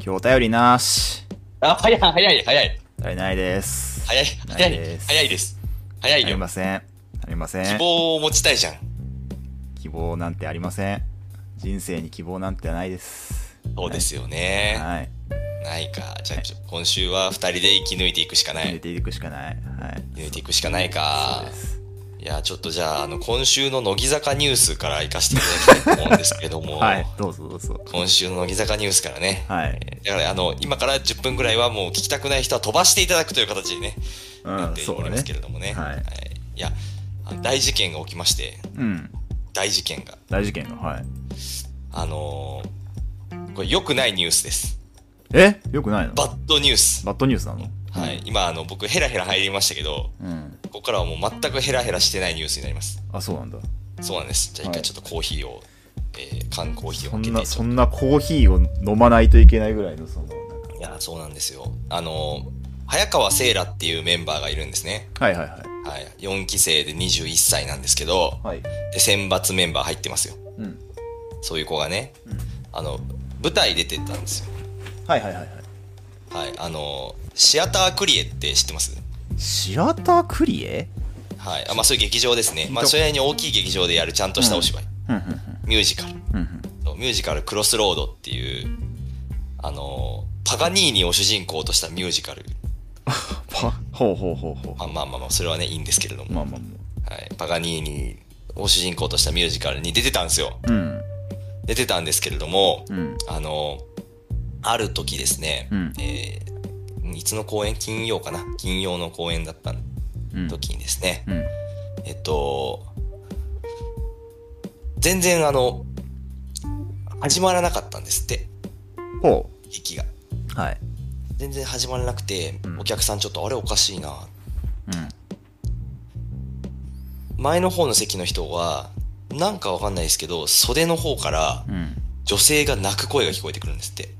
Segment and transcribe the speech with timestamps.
[0.00, 1.24] 今日お便りなし。
[1.60, 2.80] あ、早い、早い、早い。
[3.00, 4.06] 足りないです。
[4.06, 5.58] 早い、早い早いです。
[6.00, 6.48] 早いよありま。
[6.48, 6.74] せん。
[6.76, 6.82] あ
[7.28, 7.64] りません。
[7.66, 8.74] 希望を持ちたいじゃん。
[9.80, 11.02] 希望なんてありません。
[11.56, 13.58] 人生に希望なんてないです。
[13.76, 14.76] そうですよね。
[14.78, 15.10] はい。
[15.64, 16.16] ないか。
[16.22, 18.64] じゃあ、今週は二人で生き抜いていくしかない。
[18.66, 19.56] 決めていくしかない。
[19.80, 20.02] はい。
[20.14, 21.50] 生き抜いていくしかないかそう。
[21.50, 21.77] です。
[22.20, 27.06] いや、ちょっとじゃあ、あの、今週の乃木坂ニュースから行かせていただきたいと思うんですけれども、 はい。
[27.16, 27.80] どうぞどうぞ。
[27.92, 29.80] 今週の乃木坂ニュースからね、はい。
[30.04, 33.94] だから、あの、今から10分ぐらいはもう聞きたくない人は飛ばしていただくという形でね、
[34.44, 35.72] うん、やっておりますけれどもね。
[35.74, 36.02] はい
[36.56, 36.72] いや、
[37.24, 39.10] あの大事件が起きまして、うん。
[39.54, 40.18] 大事件が。
[40.28, 41.04] 大事件が、はい。
[41.92, 42.68] あのー
[43.54, 44.78] これ良くないニュースです。
[45.32, 45.60] え？
[45.72, 46.14] よくないの？
[46.14, 47.04] バッドニュース。
[47.04, 47.68] バッドニュースなの？
[48.00, 48.22] はい。。
[48.24, 50.58] 今、あの、僕、ヘラヘラ入りましたけど、うん。
[50.64, 53.02] ここからはもう全くヘラヘラしてないニュースになります。
[53.12, 53.58] あ、そうなんだ。
[54.00, 54.52] そうなんです。
[54.54, 55.62] じゃあ一はい回ちょっとコーヒーを、
[56.18, 58.58] えー缶コーヒーをそんな、開けてそんなコーヒーを
[58.90, 60.26] 飲まないといけないぐらいの、その、
[60.78, 61.72] いや、そうなんですよ。
[61.88, 62.58] あのー
[62.90, 65.10] 早川聖羅っていうメンバーがいるんですね。
[65.20, 65.88] はいはいはい。
[65.90, 66.06] はい。
[66.20, 68.62] 4期生で21歳なんですけど、はい。
[68.62, 70.34] で、選抜メンバー入ってますよ。
[70.56, 70.78] うん。
[71.42, 72.38] そういう子がね、うん
[72.72, 72.98] あの、
[73.42, 74.46] 舞台出てたんですよ。
[75.06, 75.48] はいはいはいはい。
[76.30, 76.54] はい。
[76.58, 78.96] あのーシアタークリエって知ってます？
[79.36, 80.88] シアタークリエ？
[81.38, 81.70] はい。
[81.70, 82.68] あまあそういう劇場ですね。
[82.70, 84.84] まあそれなりに大きい劇場でやるちゃんとしたお芝居。
[85.10, 85.22] うんうん
[85.68, 86.14] ミュージカル。
[86.14, 88.76] ミュージカルクロスロードっていう、
[89.58, 92.44] あのーパガニーニを主人公としたミュージカル。
[93.52, 96.26] パ、ほうほうほうほまあまあまあまあ、それはね、いいんですけれどう。
[96.32, 96.34] も。
[96.36, 96.60] まあまあ
[97.10, 97.28] まはい。
[97.36, 98.16] パガニーニ
[98.56, 100.58] を主人公としたミュージカルに出てたんですよ。
[100.66, 100.72] あ。
[100.72, 101.00] うん。
[101.66, 103.16] 出てたんですけれども、うん。
[103.28, 103.97] あのー
[104.62, 106.58] ある時ですね、うんえー
[107.14, 108.44] いつの公演金曜かな？
[108.58, 109.72] 金曜の公演だった
[110.34, 110.48] うん。
[110.48, 111.44] 時にですね、うん。
[112.04, 112.84] えっと、
[114.98, 115.86] 全然あの、
[117.20, 118.46] 始まらなかったんですって、
[119.22, 120.04] ほ劇が。
[120.54, 120.54] う。
[120.54, 120.78] はい。
[121.38, 124.28] 全然始まらなくて、うんお客さんちょっとあれおかしいな。
[127.34, 127.42] うん。
[127.42, 128.90] 前の方の席の人は、
[129.30, 131.96] なんかわかんないですけど、袖の方からうん。
[132.24, 134.10] 女性が泣く声が聞こえてくるんですって。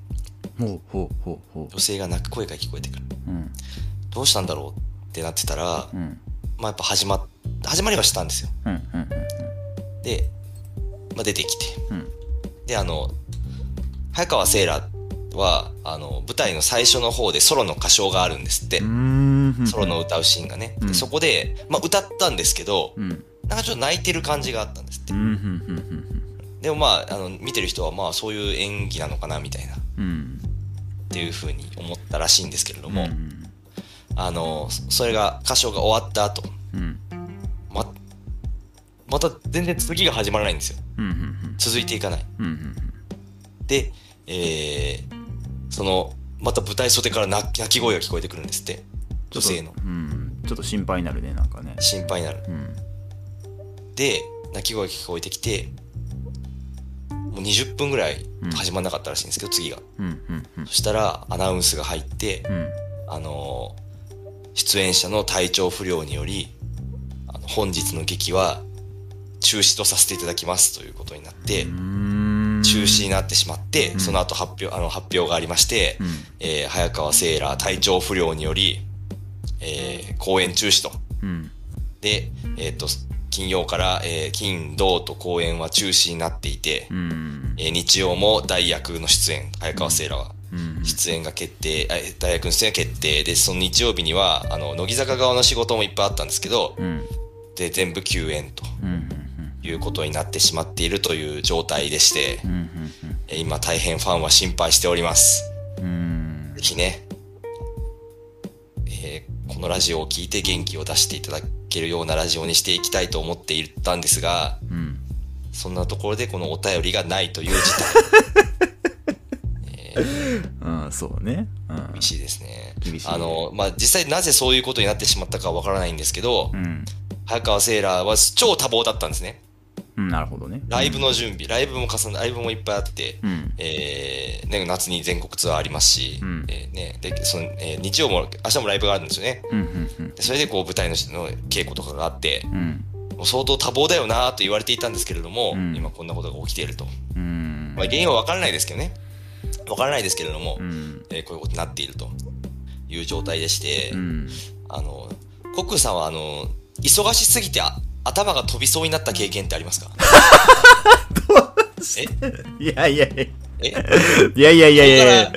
[0.58, 3.02] ほうほうほうほ女性が泣く声が聞こえてくる。
[3.28, 3.30] う。
[3.30, 3.52] うん。
[4.10, 6.18] どうしたんだろうってなってたら、うん。
[6.58, 7.22] まあやっぱ始まっ、
[7.64, 8.50] 始まりはしたんですよ。
[8.66, 8.72] うん。
[8.72, 9.08] うん。
[10.02, 10.28] で、
[11.14, 11.64] まあ出てきて。
[11.90, 12.08] うん。
[12.66, 13.10] で、あの、
[14.12, 14.88] 早川聖羅
[15.34, 18.80] は、あの、舞台の最初の方でソロの歌唱があるんですって。
[18.80, 19.66] うん。
[19.66, 20.76] ソロの歌うシーンがね。
[20.80, 23.24] うんでそこで、まあ歌ったんですけど、うん。
[23.48, 25.16] なんかちょっと泣いてる感じがあったんですってう。
[25.16, 25.20] ん。
[25.20, 25.26] うん。
[25.26, 26.60] うん。
[26.60, 30.37] でもまあ、あの、見てる人はまあそういう演技なのかなみたいな、っうん。
[31.08, 33.50] ていう風に思ったらしいんですけれども、うん。
[34.16, 36.42] あの、そそれが、歌唱が終わった後、
[36.74, 36.98] うん。
[37.70, 37.92] ま、
[39.08, 40.78] また全然次が始まらないんですよ。
[40.98, 41.54] うん。
[41.58, 42.26] 続いていかない。
[42.38, 42.76] うん。
[43.66, 43.92] で、
[44.26, 48.82] えー、その、また舞台袖から泣き声が聞こえてくるんですって。
[49.30, 49.74] 女性の。
[49.76, 50.42] うん。
[50.46, 51.76] ちょっと心配になるね、なんかね。
[51.78, 52.42] 心配になる。
[52.48, 53.94] うん。
[53.94, 55.68] で、泣き声が聞こえてきて、
[57.38, 58.26] もう20分ぐらい
[58.56, 59.78] 始まんなかったらしいんですけど、次が。
[60.66, 62.68] そしたら、アナウンスが入って、うん。
[63.08, 63.88] あのー
[64.54, 66.48] 出演者の体調不良により、
[67.28, 68.60] あの本日の劇は
[69.38, 72.62] 中止とさせていただきますということになって、うん。
[72.64, 76.06] 中止になってしまって、んその後発表、あの発表がありまして、うん。
[76.40, 78.80] えー早川セーラー体調不良により、
[79.60, 80.90] えー公演中止と。
[81.22, 81.50] うん。
[82.00, 82.88] で、えっ、と、
[83.38, 87.54] 金曜から、えー金、土と公演は中止になっていて、うん。
[87.56, 90.34] えー日曜も大役の出演、早川セーラーは。
[90.52, 90.84] うん。
[90.84, 97.02] 出演が決定、え大学の出演が決定で、その日曜日には、あの、乃木坂側の仕事もいっぱいあったんですけど、うん。
[97.54, 99.08] で、全部休演とうん。
[99.62, 102.70] いうことになってしまっているという状態でしてう、ん。
[103.28, 105.44] えー今大変ファンは心配しております。
[105.78, 106.54] うん。
[106.56, 107.06] ぜひね、
[108.88, 114.98] えーこのラジオを聞いて元気を出していただけるようなラジオにしていきたいと思っていたんですが、うん。
[115.52, 117.86] そんなところでこのお便りがないという事態。
[120.60, 121.48] うん、そうね。
[121.68, 122.02] うん厳。
[122.02, 122.74] しいですね。
[122.80, 126.84] 厳しいあの、まあ、実際なぜそういうことになってしまったかわからないんですけど、うん。
[127.26, 129.42] 早川セーラーは超多忙だったんですね。
[129.98, 130.62] うん、なるほどね。
[130.68, 133.52] ライブの準備、ライブも重ね、ライブもいっぱいあって、うん。
[133.58, 139.42] えーね、夏に全国ツアーありますし、うんえーね、で、その、えー日曜も、明日もライブがあるんですよね。
[139.50, 139.58] うん。
[139.58, 140.14] うん。
[140.14, 142.84] でそれでこう舞台のの稽古とかがあって、うん。
[143.16, 146.86] もう相当多忙だよなと言われていたんですけれども、うん今こんなことが起きていると。
[147.16, 147.74] うん。
[147.76, 148.94] まあ、原因はわからないですけどね。
[149.68, 151.04] わからないですけれども、うん。
[151.10, 152.08] えーこういうことになっていると
[152.88, 154.28] いう状態でして、うん。
[154.68, 155.10] あの、
[155.56, 156.48] コックさんはあの、
[156.80, 159.90] 忙しすぎてあ頭が飛びそうになった経験ってありますか？
[161.98, 162.04] え？
[162.64, 163.24] いやいやいや。
[163.60, 163.72] え？
[164.34, 165.32] いやいやいやいや。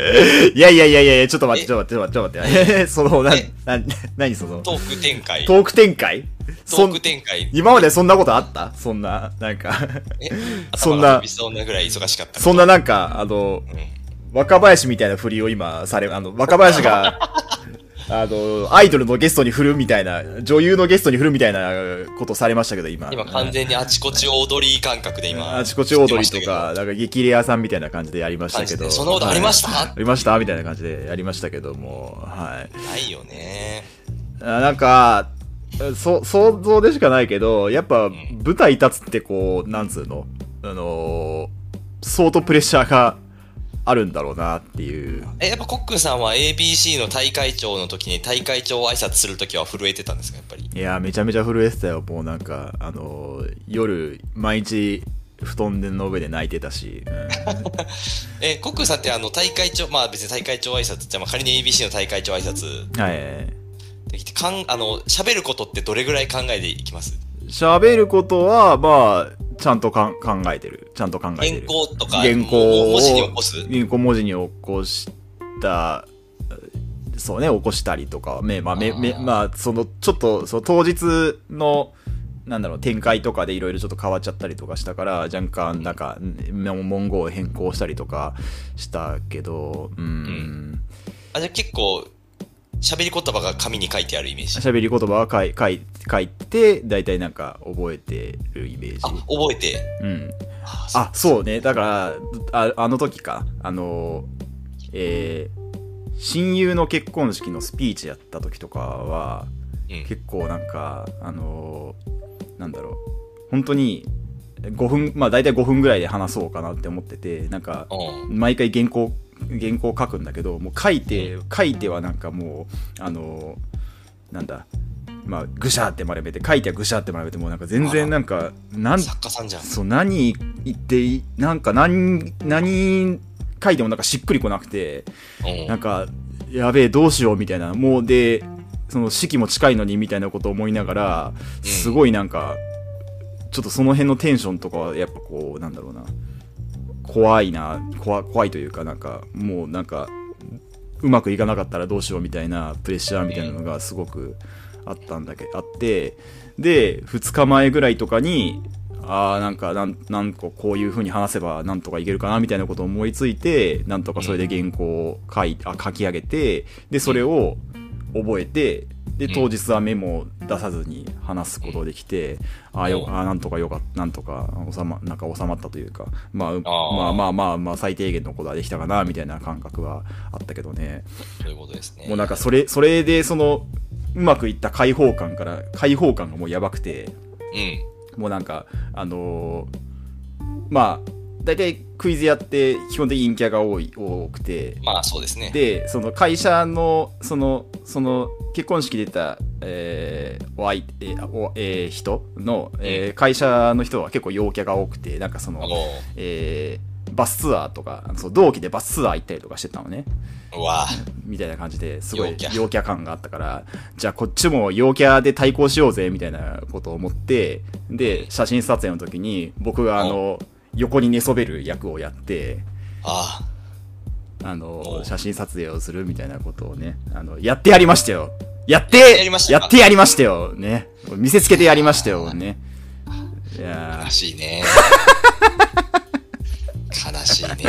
[0.54, 1.68] いやいやいやいやいやいやちょっと待って、え？
[1.68, 2.88] ちょっと待って、ちょっと待って。
[2.88, 3.80] その、なえ、な、
[4.18, 5.46] 何その、トーク展開？
[5.46, 6.28] トーク展開？
[6.70, 7.50] トーク展開？
[7.54, 8.74] 今までそんなことあった？
[8.74, 9.76] そんな、なんか、
[10.20, 10.30] え？
[10.78, 11.22] そんな。
[11.26, 12.40] そうなぐらい忙しかった。
[12.40, 14.38] そんななんか、あの、うん。
[14.38, 17.20] 若林みたいな振りを今され、あの、若林が、
[18.10, 21.72] あの、アイドルのゲストに振るみたいな、女優のゲストに振るみたいな
[22.18, 23.10] ことされましたけど、今。
[23.12, 25.58] 今完全にあちこち踊り感覚で今。
[25.58, 28.90] あちこち踊りとか、なんか激レアさんみたいな感じでやりましたけど。
[28.92, 29.70] そんなことありました？
[29.70, 30.38] はいありました？
[30.40, 32.78] みたいな感じでやりましたけども、はい。
[32.78, 33.84] ないよね。
[34.42, 35.30] あなんか、
[35.96, 38.10] そ、想像でしかないけど、やっぱ
[38.44, 40.26] 舞台立つってこう、なんつうの、
[40.64, 41.62] あのー
[42.04, 43.16] 相当プレッシャーが
[43.84, 45.28] あるんだろうなっていう。
[45.40, 50.70] え、やっぱコックンさんは ABC の大会長の時に大会長挨拶する時は震えてたんですか、やっぱり？
[50.74, 52.04] いや、めちゃめちゃ震えてたよ。
[52.08, 55.04] もうなんか、あのー夜、毎日、
[55.44, 57.04] 布団の上で泣いてたし。
[57.06, 57.14] う ん
[58.42, 63.48] え、コックンさんってあの大会長、まあ別に大会長挨拶、じゃあまあ仮に ABC の大会長挨拶はい。
[64.12, 67.18] できて、かん、あの、喋ることってどれぐらい考えていきます？
[67.48, 70.92] 喋ることは、まあ、ちゃんとかん考えてる。
[70.96, 71.68] ちゃんと考えて原る。
[71.68, 75.08] 稿とか、原稿文字に起こす原稿文字に起こし
[75.62, 76.08] た、
[77.18, 81.94] そうね、起こしたりとか、め、まあ、め、まあ、その、ちょっと、その当日の、
[82.48, 86.34] なんだろう、展開とかでいろいろちょっと変わっちゃったりとかしたから、若干、なんか、ん
[86.64, 88.34] 文言を変更したりとか
[88.76, 90.24] したけど、うん。
[90.24, 90.82] ん
[91.34, 92.08] あ、じゃあ結構、
[92.82, 94.60] 喋り言葉が紙に書いてあるイメージ。
[94.60, 99.00] 喋り言葉は書い書い書いて、だいたいなんか覚えてるイメージ。
[99.04, 99.78] あ、覚えて。
[100.02, 100.32] うん。
[100.64, 101.60] ああ、そうね。
[101.62, 102.16] だから、
[102.52, 103.46] ああの時か。
[103.62, 104.26] あの、
[104.94, 105.62] えー
[106.24, 109.48] 親友の結婚式のスピーチやった時とかは、
[109.90, 111.96] うん結構なんか、あの
[112.58, 112.96] なんだろう。
[113.50, 114.06] 本当に、
[114.62, 117.88] 5分、まあ大体5分ぐらいで話そうかなって思ってて、なんか、
[118.30, 118.38] うん。
[118.40, 119.12] 毎回原稿、
[119.60, 122.68] 原稿書くんだけど、もう書いて、書いてはなんかも
[123.00, 123.58] う、あの
[124.32, 124.66] なんだ、
[125.32, 129.62] まあ、ぐしゃーって丸めて、書いてはぐしゃーって丸めて、もうなんか全然なんか、なん作家さんじゃん。
[129.64, 130.36] そう、何
[130.66, 133.18] 言ってなんか何、何
[133.64, 135.06] 書いてもなんかしっくりこなくて、
[135.48, 135.68] うん。
[135.68, 136.06] なんか、
[136.52, 138.44] やべえ、どうしようみたいな、もうで、
[138.90, 142.58] その式も近いのにみたいなことを思いながら、すごいなんか、
[143.52, 146.04] ちょっとその辺のテンションとかはやっぱこう、なんだろうな、
[147.04, 150.10] 怖いな、怖怖いというか、なんか、もうなんか、
[151.02, 154.36] うまくいかなかったらどうしようみたいなプレッシャーみたいなのがすごく
[154.86, 156.18] あったんだけど、あって、
[156.60, 158.62] で、2日前ぐらいとかに、
[159.04, 167.58] ああ、なんか、なん、なんかこういう風に話せばなんとかいけるかなみたいなことを思いついて、なんとかそれで原稿を書い、あ書き上げて、で、それを
[168.14, 168.88] 覚えて、
[169.18, 172.40] で、当日はメモを出さずに話すことができて、
[172.74, 181.04] ああ、よ、ああ、なんとかよかった、なんとか収ま、なんか収まったというか、まあ、まあまあまあまあ、最低限のことはできたかな、みたいな感覚はあったけどね。
[181.42, 182.08] そういうことですね。
[182.08, 183.68] もうなんかそれ、それでその、
[184.16, 187.10] うまくいった開放感から、開放感がもうやばくて、
[188.16, 188.22] うん。
[188.22, 189.78] もうなんか、あのー
[190.70, 191.12] まあ、
[191.44, 195.52] 大体クイズやって基本的に陰キャが多い、多くて、まあそうですね。
[195.52, 205.76] で、その会社の、その、その、結婚式で出た、えーお相手、えーおえー人の、えー会社の人は結構陽キャが多くて、なんかそのあ、の、
[206.16, 210.06] えーバスツアーとか、そう同期でバスツアー行ったりとかしてたのね。
[210.56, 210.86] うわ
[211.26, 213.64] みたいな感じですごい陽キャ感があったから、
[213.98, 220.40] じゃあこっちも陽キャで対抗しようぜみたいなことを思って、で、写真撮影の時に僕があの、
[220.76, 222.60] 横に寝そべる役をやって、
[223.04, 223.42] あ
[224.44, 228.32] あおの、う写真撮影をするみたいなことをね、あの、やってやりましたよ。
[228.68, 229.66] やってやりましたか？
[229.66, 230.54] やってやりましたよ。
[230.56, 230.88] ね。
[231.16, 232.34] 見せつけてやりましたよ。
[232.34, 232.58] ね。
[233.58, 234.64] いやあ、ー悲しいね。
[236.92, 237.58] 悲しいね。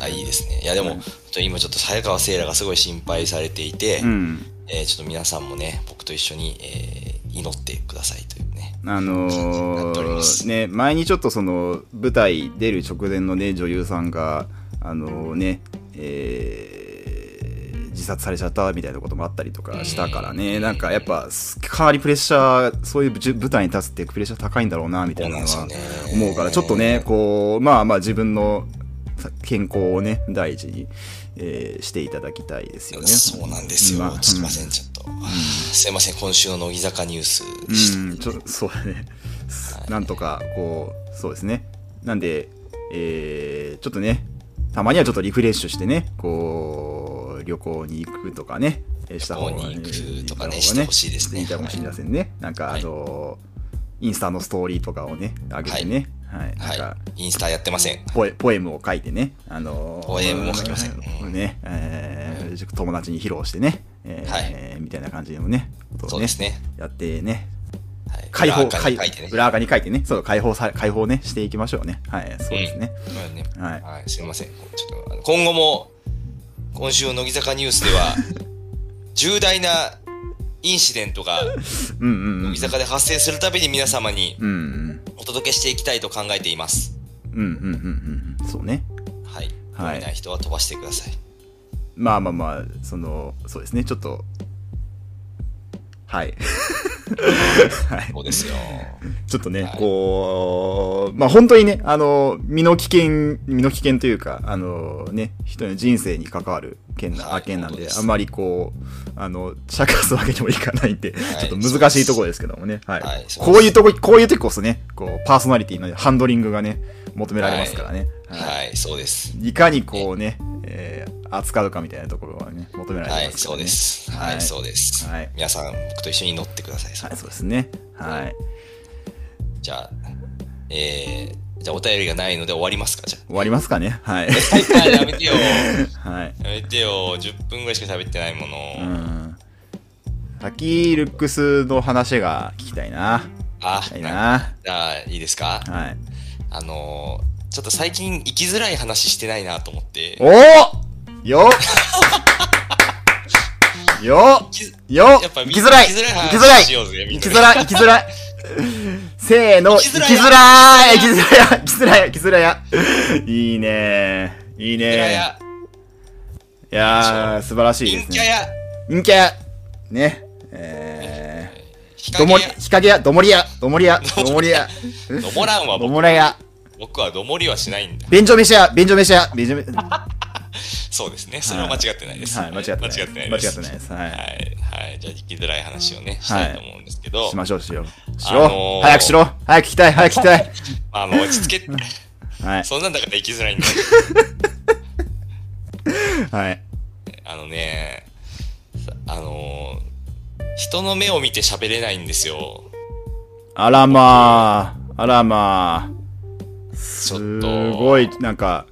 [0.00, 0.60] あ、いいですね。
[0.62, 1.02] いや、でも、ちょっ
[1.32, 4.46] と今ちょっと早川聖羅がすごい心配されていて、ーうん。
[4.66, 8.76] えーちょっと皆さんもね、僕と一緒に、えー祈ってくださいというね。
[8.86, 14.46] あのー、ね、前にちょっとその舞台出る直前のね、女優さんが、
[14.80, 15.60] あのーね、
[15.94, 16.83] えー
[18.04, 21.28] 自殺されちゃったみたいなこともあったりとかしたからね、なんかやっぱ、
[21.66, 25.68] かなりプレッシャー、そういう舞台に立つってプレッシャー高いんだろうな、みたいなのは
[26.12, 28.66] 思うから、ちょっとね、こう、まあまあ自分の
[29.42, 30.86] 健康をね、大事に、
[31.36, 33.08] えーしていただきたいですよね。
[33.08, 33.98] そうなんですよ。
[34.00, 35.04] まあすいません、ちょっと。
[35.72, 37.44] すいません、今週の乃木坂ニュース。
[37.98, 39.06] うん、ちょそうだね。
[39.88, 41.66] なんとか、こう、そうですね。
[42.04, 42.48] なんで、
[42.92, 44.24] えー、ちょっとね、
[44.74, 46.93] たまにはちょっとリフレッシュしてね、こう、
[47.44, 52.32] 旅行に行くとかね、えーした方が、旅行に行くとかねいいしてほしいですねいいかもしれませんね。
[52.40, 53.38] なんか、あの、
[54.00, 56.54] インスタのストーリーとかをね、上げてね、はい。
[56.56, 57.22] なんか、はい。
[57.22, 58.04] インスタやってません。
[58.12, 64.38] ポエポエムを書いてね、あのーポエムも書きませんうんね、えー友達に披露してね、えーは
[64.76, 65.70] いみたいな感じのね、
[66.00, 66.60] ことをねそうですね。
[66.76, 67.48] やってね、
[68.08, 68.28] はい。
[68.30, 69.28] 解放、裏垢に書いてね。
[69.32, 72.00] 裏垢に書いてね、そう、解放さ、解放ね、していきましょうね。
[72.08, 72.92] はい、そうですね。
[73.58, 74.08] はいはい。
[74.08, 74.48] すみません。
[74.48, 75.90] ちょっと、今後も、
[76.74, 78.16] 今週の乃木坂ニュースでは、
[79.14, 79.70] 重大な
[80.62, 81.40] インシデントが
[82.00, 82.58] 乃木。
[82.58, 84.36] 坂で発生するたびに皆様に。
[85.16, 86.96] お届けしていきたいと考えています。
[87.32, 88.48] うんうんうんうん。
[88.48, 88.82] そうね。
[89.24, 89.50] はい。
[89.72, 91.14] はいない人は飛ばしてください。
[91.94, 94.24] まあまあまあ、その、そうですね、ちょっと、
[96.06, 96.34] はい。
[97.90, 98.10] はい。
[98.12, 98.54] そうですよ。
[99.26, 113.02] ちょっとね、はいこう、まあ本当にね、あの、身の危険、身の危険というか、あのね、人の人生に関わる件な、はい件なんで、あんまりこう、あの、茶化すわけにもいかないんで、はいちょっと難しいところですけどもね、はい。
[113.38, 116.80] こういうとこ、こういう時こそね、こう、パーソナリティのハンドリングがね、
[117.14, 118.06] 求められますからね。
[118.28, 119.36] はいはい、そうです。
[119.42, 123.62] いかにこうね、えー扱うかみたいなところはね、求められはい、ますからね。
[123.62, 124.10] そうです。
[124.12, 125.08] はい、そうです。
[125.08, 127.08] はい皆さん、僕と一緒に乗ってください。
[127.10, 127.70] はい、そうですね。
[127.96, 128.34] はい。
[129.60, 129.90] じゃあ、
[130.70, 133.98] えー、じゃあお便りがないので終わりますかじゃ終わりますかね。
[134.04, 134.28] はい。
[134.28, 134.32] あ。
[134.78, 135.32] はい、やめてよ。
[136.04, 136.34] はい。
[136.44, 137.16] やめてよ。
[137.18, 138.56] 10分ぐらいしか喋ってないもうの。
[138.86, 139.38] ん。
[140.40, 143.24] 先、ルックスの話が聞きたいな。
[143.60, 144.54] あ聞きたいな。
[144.64, 145.60] じゃあ、いいですか？
[145.66, 145.96] はい。
[146.50, 150.16] あのー、ちょっと最近生きづらい話してないなと思って。
[150.20, 150.32] おお
[151.22, 151.48] よ
[154.02, 155.86] よきよやっぱ生きづらい！
[155.86, 156.64] 生きづらい話生きづらい！
[156.64, 157.24] しようぜみんな。
[157.24, 157.54] で生きづらい！
[157.60, 158.06] 生きづらい！
[159.18, 159.78] せーの！
[159.78, 160.94] 生き生きづづらい！
[160.94, 161.50] らい生きづらい！
[161.60, 162.10] 生きづらい！
[162.10, 162.42] 生きづらい！
[162.42, 162.58] や
[163.24, 164.36] いいね。
[164.58, 164.96] いいね。
[164.96, 165.38] や、
[166.72, 166.74] い。
[166.74, 168.18] やー素晴らしいですね。
[168.18, 168.48] 陰キャや、
[168.88, 169.32] 陰キャ。
[169.92, 170.24] ね。
[170.50, 171.52] え
[171.96, 174.68] 日ー、どもり陰や、、日陰や、どもりや、どもりや、どもりや、
[175.22, 176.36] どもらんはど僕もらや、
[176.78, 178.06] 僕はどもりはしないんだ。
[178.08, 179.66] 便所飯や、便所飯や、 便所飯、
[180.90, 181.40] そうですね。
[181.42, 182.38] それは間違ってないです。
[182.38, 182.80] はい、間違ってない。
[182.80, 183.58] 間違ってない間違です。
[183.58, 183.92] ってないです。
[183.92, 183.98] は。
[183.98, 184.12] はいい。
[184.12, 184.18] は
[184.94, 184.98] い。
[185.00, 188.20] じゃあ、生きづらい話をね、したいと思うんですけど、しましょう、しよう。
[188.20, 190.50] しろ、あのー早くしろ早く聞きたい早く聞きたい
[190.92, 191.66] まあ、もう落ち着け。
[192.44, 192.64] はい。
[192.64, 193.72] そんなんだから生きづらいんだよ。
[196.30, 196.60] はい。
[197.24, 198.04] あのね、
[198.86, 199.94] さあのー
[200.56, 202.62] 人の目を見て喋れないんですよ。
[203.56, 206.03] あらまあ、あらまあ。
[206.74, 208.66] ちょっとすごい、なんか、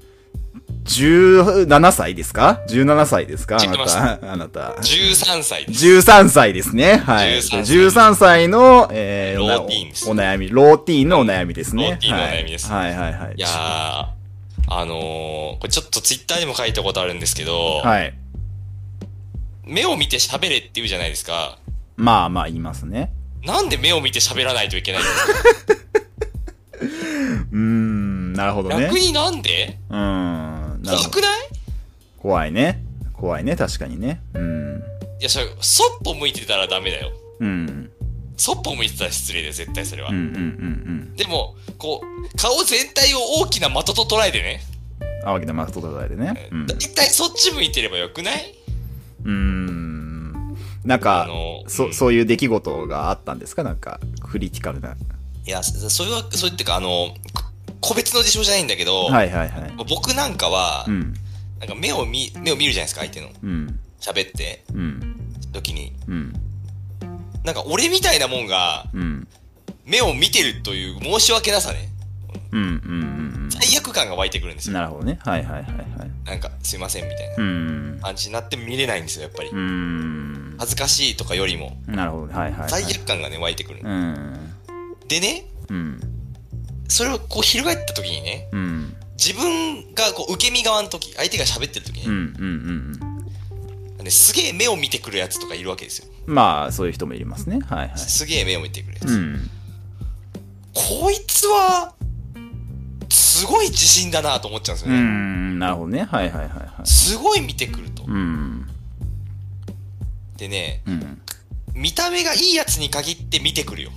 [0.85, 3.56] 17歳ですか ?17 歳ですか？
[3.61, 4.32] あなた。
[4.32, 4.61] あなた。
[4.80, 5.87] 13歳です。
[5.87, 6.97] 13歳ですね。
[6.97, 7.37] はい。
[7.38, 10.49] 13歳13歳の、えー、ローティーンですお悩み。
[10.50, 11.90] ローティーンのお悩みですね。
[11.90, 13.35] ローティーンのお悩みですはいはいはいはい。
[13.37, 13.52] いやー、
[14.68, 18.14] あのーこれちょっとツイッターにも書いたことあるんですけど、はい。
[19.64, 21.59] 目を見て喋れって言うじゃないですか。
[21.97, 23.12] まあまあ言いますね。
[23.44, 25.75] なんで目を見て喋らないといけないんですか？
[27.52, 28.98] うーん、なるほどね逆。
[28.98, 29.78] になんで？
[29.90, 30.82] うーん。
[30.84, 31.38] 怖くない？
[32.18, 32.82] 怖いね。
[33.12, 34.20] 怖いね、確かにね。
[34.34, 34.82] うん。
[35.20, 37.12] いや、それ、そっぽ向いてたらダメだよ。
[37.40, 37.90] うん。
[38.36, 40.10] そっぽ向いてたら失礼だよ、絶対それは。
[40.10, 44.60] うんうんうんでも、こう、顔全体を大きな的と捉えてね。
[45.22, 45.28] うん。
[45.28, 46.48] 青木のマスト叩いてね。
[46.50, 46.66] うん。
[46.66, 48.54] だいたいそっち向いてればよくない？
[49.24, 50.32] うーん。
[50.84, 53.62] なんあか、の、そ、うんそういう出来事があったんですか？
[53.62, 54.96] なんか、クリティカルな。
[55.46, 57.14] いや、そそれは、そういうっていうか、あの、
[57.80, 59.72] こ個別の事象じゃないんだけど、はいはいはい。
[59.88, 61.14] 僕なんかは、うん。
[61.58, 63.28] なんか目を見、目を見るじゃないですか、相手の。
[63.42, 63.78] うん。
[64.00, 65.16] 喋って、うん。
[65.52, 65.92] 時に。
[66.08, 66.32] うん。
[67.44, 69.28] なんか俺みたいなもんが、うん。
[69.84, 71.88] 目を見てるという申し訳なさね。
[72.52, 72.62] うん。
[72.62, 72.66] う
[73.46, 73.50] ん。
[73.50, 74.76] 罪悪感が湧いてくるんですうん。
[74.76, 74.80] よ。
[74.82, 75.18] なるほどね。
[75.25, 76.11] はいはいはいはい。
[76.25, 77.99] なんか、すいません、みたいなうん。
[78.00, 79.56] 感じになって見れないんですよ、やっぱりう。
[79.56, 80.54] ん。
[80.58, 82.32] 恥ずかしいとかよりも、なるほど。
[82.32, 82.70] はいはい、はい。
[82.70, 83.80] 罪悪感がね、湧いてくる。
[83.82, 84.51] うん。
[85.12, 86.00] でね、うん。
[86.88, 88.97] それをこう翻った時にね、うん。
[89.19, 92.11] 自分がこう受け身側の時、相手が喋ってる時うん。
[92.11, 92.97] うん。
[92.97, 93.02] に、
[93.99, 94.04] うん。
[94.04, 96.09] ねすげえ目を見てくるやつとかいるわけですよ。
[96.26, 97.61] まあ、そういう人もいますね。
[97.61, 97.99] はいはい。
[97.99, 99.11] すげえ目を見てくるやつ。
[99.11, 99.50] うん。
[100.73, 101.95] こいつは、
[103.11, 105.02] すごい自信だなと思っちゃうんですうよね。
[105.02, 105.59] ん。
[105.59, 106.04] なるほどね。
[106.04, 106.87] はいはいはいはい。
[106.87, 108.04] すごい見てくると。
[108.07, 108.66] うん。
[110.38, 111.21] でね、うん。
[111.75, 113.90] 見た目がいいやつに限って見てくるよ。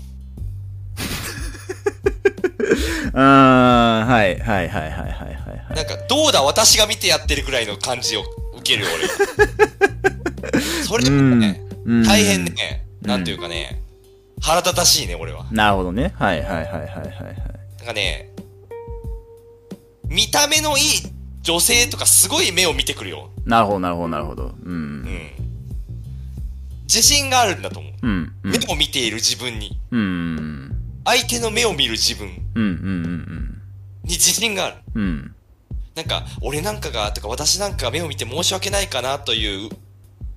[3.13, 5.75] あーはいはいはいはいはいはいはい。
[5.75, 8.24] なんか、どうだ私が見てやってるぐらいの感じを
[8.57, 10.62] 受けるよ、俺は。
[10.88, 13.81] それでもね、うん大変ね、うんなんていうかね、
[14.41, 15.45] 腹立たしいね、俺は。
[15.51, 16.13] なるほどね。
[16.17, 17.05] はいはいはいはいはいはい。
[17.77, 18.29] なんかね、
[20.07, 20.84] 見た目のいい
[21.41, 23.29] 女性とかすごい目を見てくるよ。
[23.45, 24.43] なるほどなるほどなるほど。
[24.45, 24.55] う。
[24.63, 25.29] うんん。
[26.84, 27.93] 自信があるんだと思う。
[28.01, 28.34] うん。
[28.43, 29.79] うん目を見ている自分に。
[29.91, 30.75] うん。
[31.05, 32.27] 相手の目を見る自分。
[32.55, 32.71] うんうんう
[33.07, 33.62] ん
[34.05, 34.75] に自信がある。
[34.93, 35.35] うん。
[35.95, 39.69] なんか、俺なんかが、とか私なんかが目を見て申し訳ないかなという、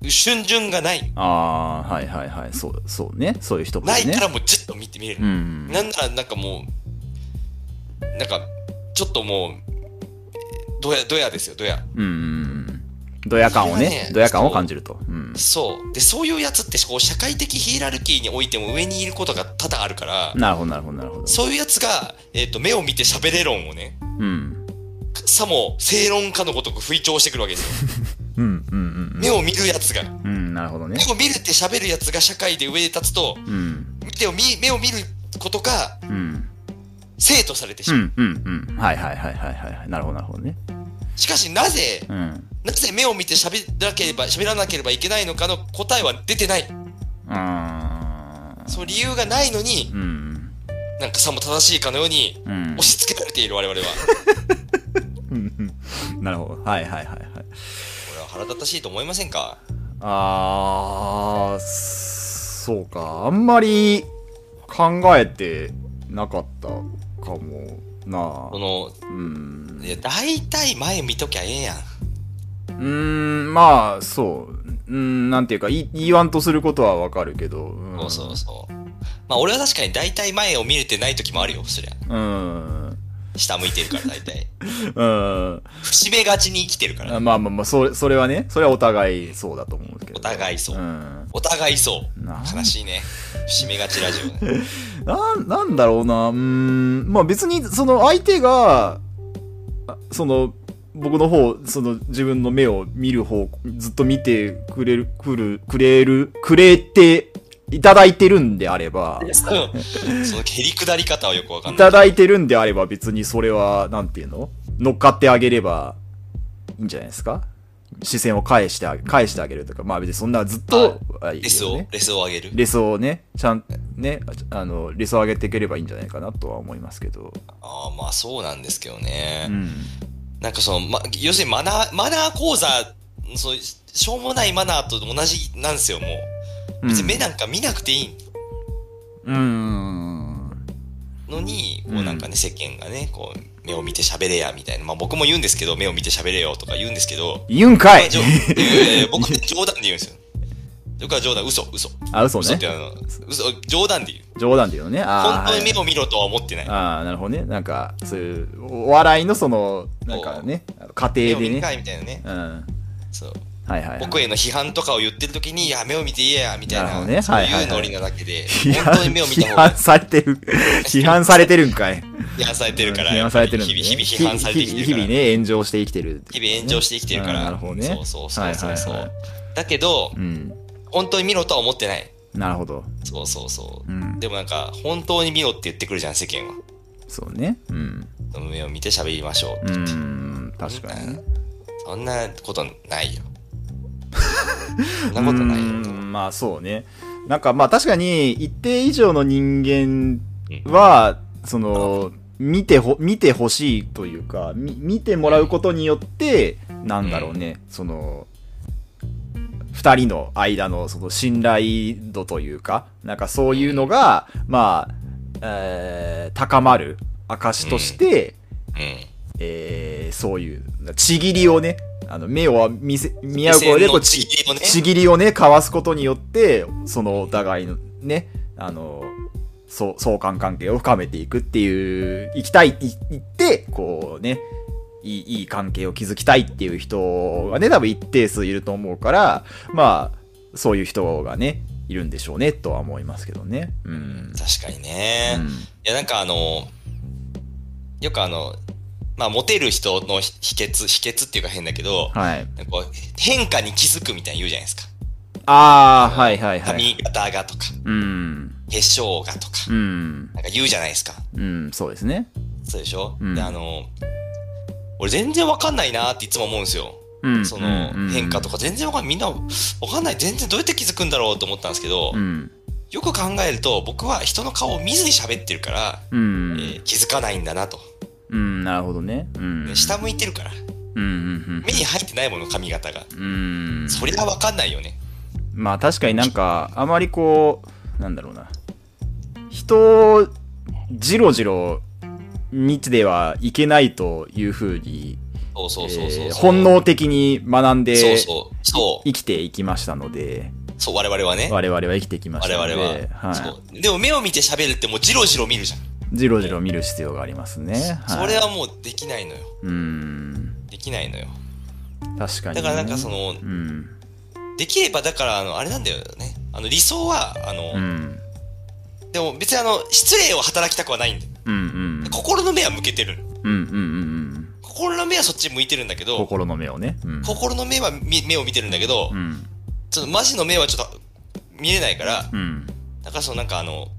[0.09, 1.11] 瞬順がない。
[1.15, 2.53] ああ、はいはいはい。
[2.53, 3.35] そう、そうね。
[3.41, 3.93] そういう人もね。
[3.93, 5.23] ないからもうじっと見て見れる。
[5.23, 5.67] うん。
[5.67, 6.65] なんならなんかも
[8.01, 8.41] う、なんか、
[8.95, 9.51] ちょっともう、
[10.81, 11.83] どや、どやですよ、どや。
[11.95, 12.68] うん。
[13.25, 14.99] ドヤ感をねね、ドヤ感を感じると。
[15.07, 15.33] うん。
[15.35, 15.93] そう。
[15.93, 21.27] で、そういうやつって、こう、社会的ヒエラルキーにおいても上にいることが多々あるから、なるほど、なるほど、なるほど。
[21.27, 24.55] そういうやつが、えっ、と、目を見て喋れ論をね、うん。
[25.25, 27.89] さも正論家のごとく吹聴してくるわけですよ。
[28.37, 28.79] うん、うん、
[29.13, 30.01] うん目を見るやつが。
[30.01, 30.19] うん。
[30.23, 31.11] うん、なるほどね目。
[31.11, 33.99] を見るって喋るやつが社会で上で立つと、うん。
[34.05, 34.97] 見てを見目を見る
[35.39, 36.47] ことがうん。
[37.17, 37.99] 生とされてしまう。
[37.99, 38.77] うん、うん、うん。
[38.77, 39.89] はいはいはいはいはい。
[39.89, 40.55] なるほど、なるほどね。
[41.19, 42.47] しかしなぜ、うん。
[42.63, 46.65] なぜ目を見て喋らなければ、喋らなければいけないのかの答えは出てない。
[48.67, 50.49] その理由がないのに、うん。
[51.01, 52.81] なんかさも正しいかのようにうん押。
[52.81, 53.85] し付けられている我々は。
[56.21, 56.63] なるほど。
[56.63, 57.17] はいはいはいはい。
[57.17, 57.19] こ
[58.15, 59.57] れは腹立たしいと思いませんか？
[60.01, 63.25] あー、そうか。
[63.25, 64.05] あんまり
[64.67, 65.71] 考えて
[66.09, 66.75] なかったか
[67.35, 68.17] もな
[68.51, 69.68] この、うん。
[69.81, 71.77] いや、大体前見ときゃええやん。
[71.77, 72.85] うー
[73.49, 74.59] ん、まあ、そう。
[74.89, 77.67] うん、なんていうか、い言いわんとすることはわかるけど。
[77.67, 78.73] うん、そうそうそう。
[79.27, 81.91] まあ俺は確かに大体前を見れてない時もあるよ、そりゃ。
[82.09, 82.97] うん。
[83.35, 84.47] 下向いてるから大体。
[84.95, 85.63] うん。
[85.83, 87.19] 節目がちに生きてるから。
[87.19, 90.17] まあまあまあ、それ、それはね、それはお互いそうだと思うけど。
[90.17, 91.27] お互いそううん。
[91.31, 92.43] お互いそうな。
[92.55, 93.03] 悲しいね。
[93.47, 94.61] 節目がちラジオね。
[95.05, 98.99] なん、なんだろうな、うーん、まあ別に、その相手が、あ
[100.11, 100.53] その、
[100.95, 107.31] 僕の方、その自分の目を見る方、ずっと見てくれる、くる、くれる、くれて
[107.71, 109.69] いただいてるんであれば、 その
[110.43, 111.77] 蹴り下り方はよくわかんい。
[111.77, 111.91] ない。
[111.91, 114.49] ただいてるんであれば別にそれは、なんていうの？
[114.79, 115.95] 乗っかってあげれば
[116.79, 117.43] いいんじゃないですか？
[118.03, 122.51] 視線を返してあげ、返してあげるとか、まあ別にそんなずっと、あいいよレスをね、レスを上げる？
[122.53, 123.63] レスをね、ちゃん、
[123.95, 127.33] ね、あの、レスを上げていければいいんじゃないかなとは思いますけど。
[127.61, 129.47] ああ、まあそうなんですけどね。
[129.49, 129.71] うん。
[130.39, 132.67] なんかその、ま、要するにマナー、マナー講座、
[133.35, 136.07] そう、しょうもないマナーと同じなんですよ、も
[136.83, 136.87] う。
[136.87, 138.17] 別に目なんか見なくていい
[139.25, 140.49] うん。
[141.27, 144.85] のに、うんこうなんかね、世間がね、こう、目を見て喋れや、みたいな。
[144.85, 150.15] まあ僕も言うんですけど、目を見て喋れよとか言うんですけど、言うんかいまあじょいやいやいや僕は冗談で言うんですよ。
[150.99, 151.89] 僕は冗談、嘘、嘘。
[152.11, 152.67] あ、嘘ね嘘って。
[152.67, 152.91] あの、
[153.27, 154.39] 嘘、冗談で言う。
[154.39, 155.01] 冗談で言うのね。
[155.05, 155.81] あ本当に目を。
[155.81, 156.67] を見ろとは思ってない。
[156.67, 157.45] ああ、なるほどね。
[157.45, 161.61] なんか、そういう、お笑いのその、なんかね、家目を見ん庭でね。
[161.61, 162.21] かいみたいなね。
[162.25, 162.65] うん。
[163.13, 163.33] そう。
[163.69, 163.99] はいはいはい。
[163.99, 170.37] 僕への批判とかを言ってる時に、いや、目を見ていいや、みたいな、なねそうはいはいはいいうノリなだけで、批判本当に目を見た批方が判されてる。
[170.85, 172.03] 批判されてるんかい。
[172.37, 173.63] 批判されてるから、批判されてる。
[173.63, 174.85] 日々、日々批判されてきてるから。
[174.85, 176.23] 日々ね、炎上して生きてる。
[176.31, 177.39] 日々炎上して生きてるから。
[177.39, 177.87] うんなるほどね。
[177.87, 180.53] そうそうそうそうそう、はいはいはいだけど、うん。
[180.91, 182.09] 本当に見ろとは思ってない。
[182.33, 182.83] なるほど。
[183.03, 183.91] そうそうそう。
[183.91, 184.19] うん。
[184.19, 186.53] でもなんか、本当に見ろって言ってくるじゃん、世間は。
[187.07, 187.57] そうね。
[187.69, 188.07] うん。
[188.49, 189.67] 目を見て喋りましょう。
[189.67, 190.53] うん。
[190.57, 191.19] 確かにね。
[191.85, 193.23] そんなことないよ。
[195.13, 195.63] そんなことないよ。
[195.63, 196.85] うんまあそうね。
[197.27, 200.19] なんかまあ確かに一定以上の人間
[200.71, 208.25] は、その、見てほ、見てほしいというか、み見てもらうことによって、なんだろうね、その、
[209.73, 214.95] 二人の間のその信頼度というか、なんかそういうのが、まあ、
[215.41, 218.35] えー高まる証として、
[218.75, 218.81] うん。
[219.39, 220.63] えーそういう、
[220.95, 221.77] ちぎりをね、
[222.09, 229.03] あの、目を見せ、見合うことで、こう、ちぎりをねちぎりをね、交わすことによって、そのお互いのね、あの、
[229.67, 232.73] そう、相関関係を深めていくっていう、行きたい、い
[233.11, 234.39] 行って、こうね、
[235.03, 240.17] いい、いい関係を築きたいっていう人がね、多分一定数いると思うから、まあ、
[240.55, 243.71] そういう人がね、いるんでしょうね、とは思いますけどね。
[243.83, 244.33] うん。
[244.37, 245.37] 確かにね。
[245.39, 245.51] うんい
[245.85, 246.67] や、なんかあの、
[248.01, 248.55] よくあの、
[249.19, 252.47] まあ、モテる人の秘訣、秘訣っていうか変だけど、はい。
[252.55, 252.71] なんか
[253.17, 254.83] 変化に気づくみたいに言うじゃないですか。
[255.45, 256.95] ああ、はいはいはい。
[256.95, 258.55] 髪型がとか、うん。
[258.69, 260.31] 化粧がとか、うん。
[260.33, 261.13] なんか言うじゃないですか。
[261.35, 262.29] うん、そうですね。
[262.63, 263.87] そうでしょ、うんで、あの、
[264.99, 266.95] 俺全然わかんないなっていつも思うんですよ。
[267.23, 267.45] うん。
[267.45, 269.09] そのうん変化とか全然わかんない。
[269.09, 269.33] みんなわ
[269.91, 270.15] かんない。
[270.17, 272.51] 全然どうやって気づくんだろうと思ったんですけど、うん。
[272.91, 276.57] よく考えると僕は人の顔を見ずに喋ってるから、うん。
[276.59, 277.88] えー気づかないんだなと。
[278.29, 279.27] うん、なるほどね。
[279.37, 279.71] うん。
[279.75, 280.51] 下向いてるから。
[280.95, 283.05] うん、うん、目に入ってないもの、髪型が。
[283.15, 283.81] うん。
[283.83, 283.89] うん。
[283.89, 284.99] そりゃわかんないよね。
[285.53, 287.61] まあ確かになんか、あまりこ
[287.99, 288.49] う、なんだろうな。
[289.49, 290.27] 人を、
[290.91, 291.81] じろじろ
[292.51, 295.17] 日ではいけないというふうに、
[295.55, 296.25] そうそうそうそう。
[296.25, 298.17] えー本能的に学んでそう
[298.63, 299.03] そう。
[299.05, 301.49] 生きていきましたので、そう、我々はね。
[301.51, 303.35] 我々は生きてきまし我たの々で、は。
[303.35, 303.81] そう。
[303.81, 305.79] でも目を見て喋るってもうジロジロ見るじゃん。
[306.13, 307.99] じろじろ見る必要がありますね。
[308.05, 309.39] はい、それはもうできないのよ。
[309.63, 311.27] うーん、できないのよ。
[312.17, 312.61] 確かに、ね。
[312.61, 313.87] だからなんかその、うん、
[314.57, 316.35] できればだからあの、あれなんだよね。
[316.51, 318.19] あの理想は、あの、うん、
[319.11, 321.31] でも別にあの、失礼を働きたくはないんだよ。
[321.45, 323.19] うん、うん、心の目は向けてる。
[323.43, 324.49] うん、うん、うん、うん。
[324.61, 326.97] 心の目はそっち向いてるんだけど、心の目をね。
[327.03, 329.45] うん、心の目はみ目を見てるんだけど、うん、
[329.89, 330.99] ちょっとマジの目はちょっと
[331.59, 332.65] 見えないから、うん、
[333.03, 333.87] だからそのなんかあの、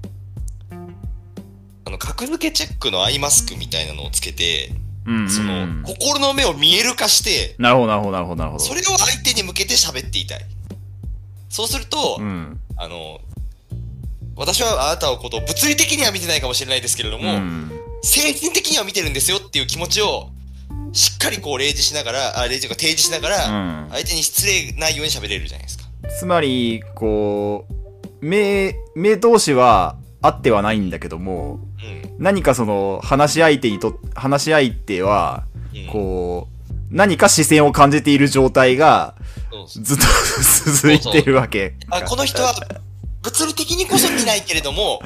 [1.91, 4.71] の、格付けチェックのアイマスクみたいなのをつけて、
[5.05, 8.63] うん、その、心の目を見える化して、なるほど、なるほど、なるほど、なるほど。
[8.63, 10.45] それを相手に向けて喋っていたい。
[11.49, 13.19] そうすると、うん、あの、
[14.35, 20.29] 私はあなたのことを物理的には見てないかもしれないですけれども、うん、精神的には見てるんですよっていう気持ちを、
[20.93, 25.83] しっかりこう例示しながら、あ、例示が提示しながら、うん相手に失礼ないように喋れるじゃないですか。
[26.17, 32.23] つまり、こう、目、目同士はあってはないんだけども、うん。
[32.23, 39.15] 何かその、話し相手にと、話し相手は、うんこう、何か視線を感じている状態が、
[39.67, 40.03] ずっと
[40.71, 41.75] 続いてるわけ。
[41.89, 42.53] あ、この人は、
[43.23, 45.01] 物理的にこそ見ないけれども、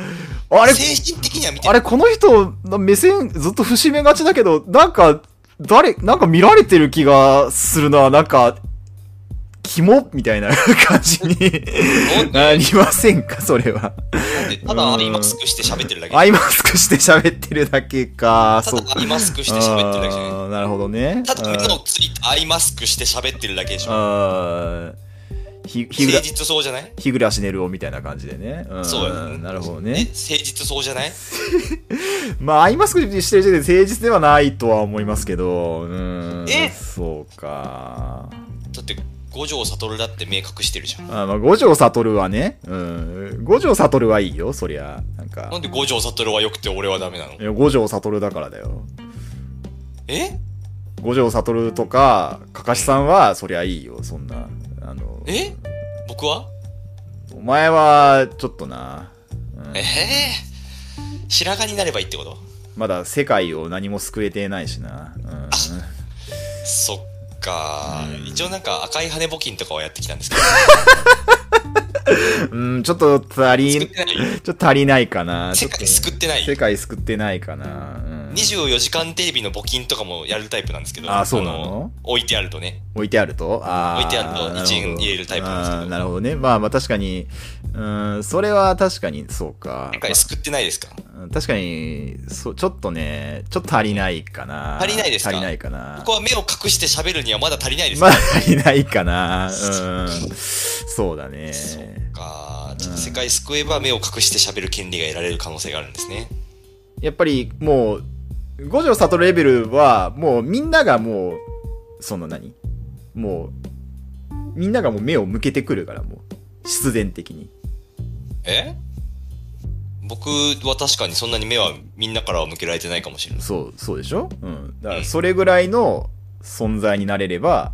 [0.49, 1.69] あれ、精神的には見てる。
[1.69, 5.21] あれ、この人、目線ずっと伏し目がちだけど、なんか、
[5.61, 8.57] 誰、なんか見られてる気がするな、なんか、
[9.67, 10.49] キモみたいな
[10.87, 11.35] 感じに
[12.31, 13.93] なりませんか、それは。
[14.67, 16.15] ただアイマスクして喋ってるだけ。
[16.15, 21.23] アイマスクして喋ってるだけか、ただアイマスクして喋ってるだけじゃなるほどね。
[21.25, 24.93] ただ目のついたアイマスクして喋ってるだけでしょ。
[25.67, 26.91] ひ、ひぐら誠、実そうじゃない？
[26.99, 28.67] 日暮らし寝るおみたいな感じでね。
[28.81, 30.07] んそうやなるほどえね。
[30.13, 31.11] 誠実そうじゃない？
[32.39, 36.45] まあ、アイマスクしてる時点で誠実ではないとは思いますけど、うん。
[36.49, 36.69] え？
[36.71, 38.29] そうか。
[39.35, 41.11] 五条悟だって目隠してるじゃん。
[41.11, 43.43] あまあ、五条悟はね、うん。
[43.43, 45.03] 五条悟はいいよ、そりゃ。
[45.17, 45.59] なんかな。
[45.59, 47.33] んで五条悟は良くて俺はダメなの？
[47.33, 48.83] いや五条悟だからだよ。
[50.07, 50.39] え？
[51.01, 54.47] 五条悟とか、かかしさんは、そりゃいいよ、そんな。
[54.81, 55.53] あの、え？
[56.07, 56.47] 僕は？
[57.33, 59.11] お前は、ちょっとな、
[59.57, 59.81] うんえ？
[59.81, 59.83] え
[61.27, 62.37] 白髪になればいいってこと？
[62.77, 65.13] まだ世界を何も救えてないしな。
[66.65, 66.99] そっ
[67.45, 70.41] か、一応なんか赤い羽募金とかはやってきたんですけど、
[72.51, 75.55] うん、うん、ちょっと足り、ちょっと足りないかな。
[75.55, 77.65] 世界救ってない世界救ってないかな。
[78.09, 81.93] うん24時間テレビの募金とかもやるタイプなんですけど、あそうなの？
[82.03, 82.81] 置いてあるとね。
[82.93, 83.47] 置いてあると？
[83.55, 83.63] 置
[84.01, 86.35] いてあるとなほど一円入れるタイプなんですけどなるほどね。
[86.35, 87.27] まあまあ確かに、
[87.77, 89.91] うん、それは確かにそうか。
[89.93, 90.95] 世界救ってないですか？
[91.19, 94.77] うん確かに、そう、ちょっとね、ちょっと足りないかな。
[94.79, 95.31] 足りないですか？
[95.31, 96.05] 足りないかなこ。
[96.05, 99.47] こは目を隠して喋るにはまだ足りないですまか、だ足りないかな。
[99.47, 100.09] うん。
[100.35, 101.51] そうだね。
[102.13, 106.29] かちょっと世界救えば目を隠して喋る権利が得られる可能性があるんですね。
[107.01, 108.03] やっぱりもう、
[108.69, 111.33] 五条悟レベルは、もうみんながもう、
[111.99, 112.53] その何？
[113.13, 113.51] もう、
[114.55, 117.49] みんながもう目を向けてくるから、もう、必然的に。
[118.45, 118.75] え？
[120.07, 120.29] 僕
[120.67, 123.43] は確かにそんなに目はみんなからは向けられてないかもしれない。
[123.43, 124.29] そう、そうでしょ？
[124.41, 124.75] うん。
[124.81, 126.09] だから、それぐらいの
[126.43, 127.73] 存在になれれば、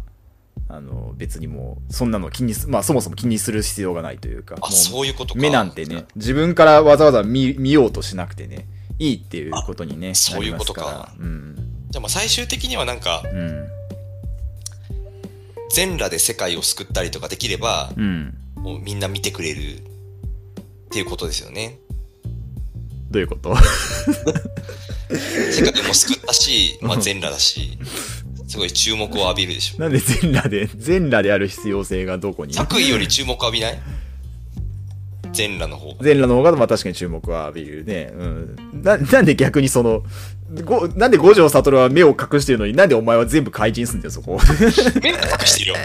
[0.69, 4.55] あの、別にもう、そんなの気にす、まあそもそも気にする必要がないというか。
[4.57, 5.41] あ、もそういうことか。
[5.41, 8.65] 目なんてね、自分からわざわざ見見ようとしなくてね、
[8.97, 11.55] いいっていうことにね、そういうことかうん。
[11.89, 13.67] じゃあまあ最終的にはなんか、うん。
[15.73, 18.37] 全裸で世界を救ったりとかできれば、うん。
[18.55, 19.83] もうみんな見てくれる
[20.91, 21.79] っていうことですよね。
[23.09, 23.55] どういうこと？
[25.09, 27.77] 世界も救ったし、まあ全裸だし、
[28.45, 29.79] すごい注目を浴びるでしょ。
[29.79, 32.53] なんで全裸で、全裸である必要性がどこに？
[32.53, 33.79] 作為より注目浴びない？
[35.31, 36.03] 全裸の方が。
[36.03, 38.11] 全裸の方が、まあ確かに注目は浴びるね。
[38.13, 38.81] うん。
[38.83, 40.03] な、なんで逆にその、
[40.65, 44.41] ごなんで五条悟は目を隠してるのになんでお前は全部怪人すんだよ、そこ。
[45.01, 45.77] 目は隠してるよ。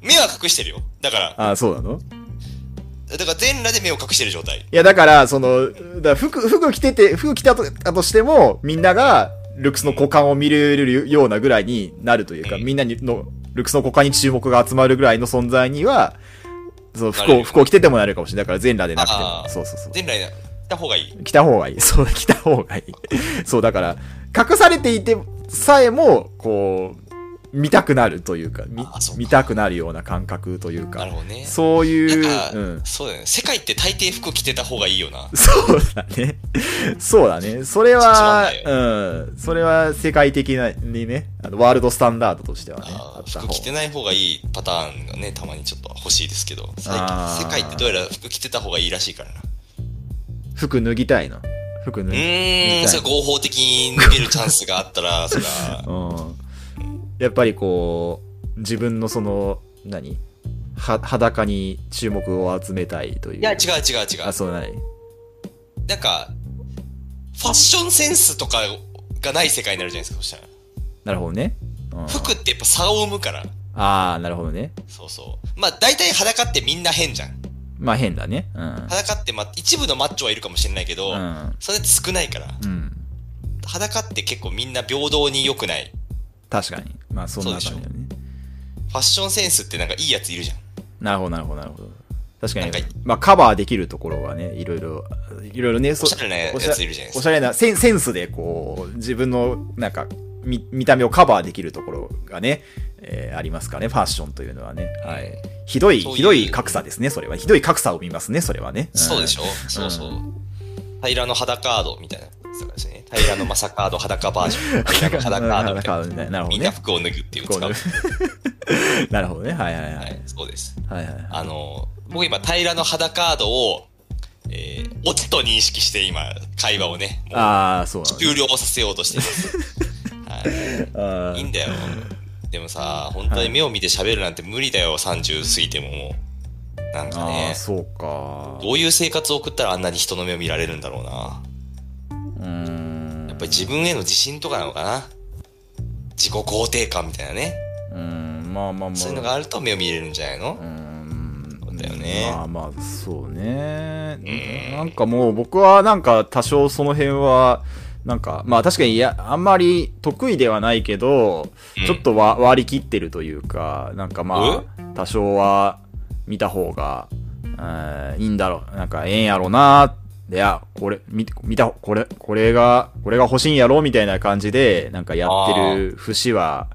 [0.00, 0.82] 目は隠してるよ。
[1.00, 2.00] だから、ああ、そうなの？
[3.10, 4.58] だから全裸で目を隠してる状態。
[4.58, 16.16] いや、だから、その、だ服、服着てて、服着たとたとしても、みんなが、ルックスの股間を見れるようなぐらいになるというか、うんみんなにの、ルックスの股間に注目が集まるぐらいの存在には、
[16.94, 18.44] その服を、服を着ててもなれるかもしれない。
[18.44, 19.24] だから全裸でなくてあも。
[19.46, 19.92] ーそうそうそう。
[19.92, 20.30] 全裸にし
[20.68, 21.24] た方がいい。
[21.24, 21.80] 着た方がいい。
[21.80, 22.92] そう、着た方がいい。
[23.46, 23.96] そう、だから、
[24.36, 25.16] 隠されていて
[25.48, 27.07] さえも、こう、
[27.52, 28.64] 見たくなるというか、
[29.16, 31.44] 見たくなるような感覚というかなる、ほどね。
[31.46, 32.80] そういう、うん。
[32.84, 33.26] そうだよね。
[33.26, 35.30] 世界って大抵服着てた方がいいよな。
[35.34, 36.38] そうだね。
[36.98, 37.64] そうだね。
[37.64, 38.74] それはう
[39.32, 39.38] ん。
[39.38, 42.86] それは世界的なにね、あのワールドスタンダードとしてはね、
[43.26, 49.40] 服着てない方がいいパターンがね、たまにちょっと欲しいですけど、最近世界ってどうやら服着てた方がいいらしいからな。
[50.54, 51.40] 服脱ぎたいの。
[51.84, 56.37] 服脱うぎたいそれ合法的に脱げるチャンスがあったら、そりゃ、うん。
[57.18, 58.22] やっぱりこ
[58.56, 60.16] う、自分のその、何？
[60.76, 63.40] は、裸に注目を集めたいという。
[63.40, 64.32] いや、違う違う違あ、う。
[64.32, 64.72] そうない。
[65.86, 66.28] なんか、
[67.36, 68.58] ファッションセンスとか
[69.20, 70.42] がない世界になるじゃないですか、そしたら。
[71.04, 71.56] なるほどね。
[71.92, 73.44] うん、服ってやっぱ差を生むから。
[73.74, 74.72] ああ、なるほどね。
[74.86, 75.60] そうそう。
[75.60, 77.42] まあ、大体裸ってみんな変じゃん。
[77.78, 78.48] まあ変だね。
[78.54, 78.86] うん。
[78.88, 81.56] 裸って、まあ、一部のマッチョはいるかもしれないけど、うん。
[81.60, 82.46] それって少ないから。
[82.62, 82.92] うん。
[83.64, 85.92] 裸って結構みんな平等に良くない。
[86.50, 86.94] 確かに。
[87.12, 87.86] まあそんな感じだよね。
[88.88, 90.56] ファッションセンスってなんかいいやついるじゃん。
[91.04, 91.90] なるほど、なるほど、なるほど。
[92.40, 95.04] 確かにまあカバーできるところはね、いろいろ、
[95.52, 100.06] いろいろね、そおしゃれなやついるじゃないですかおしゃれなセン、センスでこう、自分の、なんか、
[100.44, 102.62] 見、見た目をカバーできるところがね、
[103.02, 104.86] えーありますかね、ファッションというのはね。
[105.04, 105.32] はい。
[105.66, 107.36] ひどい、ひどい格差ですね、それは。
[107.36, 108.82] ひどい格差を見ますね、それはね。
[108.82, 110.10] んそうでしょ、そうそう。
[111.04, 113.04] 平野裸カードみたいなやつとかですね。
[113.12, 114.82] 平野正カード裸バージョン。
[114.84, 117.72] 裸カードみたい裸カードみたいななるほどねみんな服を脱ぐっていう使う。
[119.10, 119.52] なるほどね。
[119.52, 119.94] はいはいはい。
[119.96, 120.76] はい、そうです。
[120.88, 121.26] はいはいはい。
[121.30, 123.88] あの、僕今平野裸カードを、
[124.50, 126.22] えー、オチと認識して今、
[126.60, 129.56] 会話をね、ああ、そうね終了させようとしています。
[130.96, 131.38] はあい。
[131.38, 131.68] いいんだよ。
[132.50, 136.28] でもさ、本当に目を見て喋るなんて無理だよ、30過ぎてももう。
[136.94, 138.58] なんかあねー、、そうか。
[138.62, 141.42] どういう生活を送ったらあんなに人の目を見られるんだろうな。
[142.40, 142.46] うー
[143.24, 143.26] ん。
[143.28, 145.06] やっぱり自分への自信とかなのかな？
[146.16, 147.54] 自己肯定感みたいなね。
[147.92, 148.96] うーん、まあまあまあ。
[148.96, 150.58] そういうのがあると目を見れるんじゃないの？
[150.60, 151.76] うーん。
[151.78, 154.16] だよねまあまあ、そうね。
[154.16, 157.62] んなんかもう僕はなんか多少その辺は、
[158.04, 161.48] なんか、まあ確かにいや、あんまり得意ではないけど、
[161.78, 165.78] うんちょっとわ割り切ってるというか、なんかまあ、多少は
[166.26, 167.06] 見た方が、
[167.44, 169.94] えーいいんだろう、なんかええんやろな、
[170.30, 176.66] いや、これ、見、見た、これ、これが、これが欲しいんやろみたいな感じで、なんかやってる節は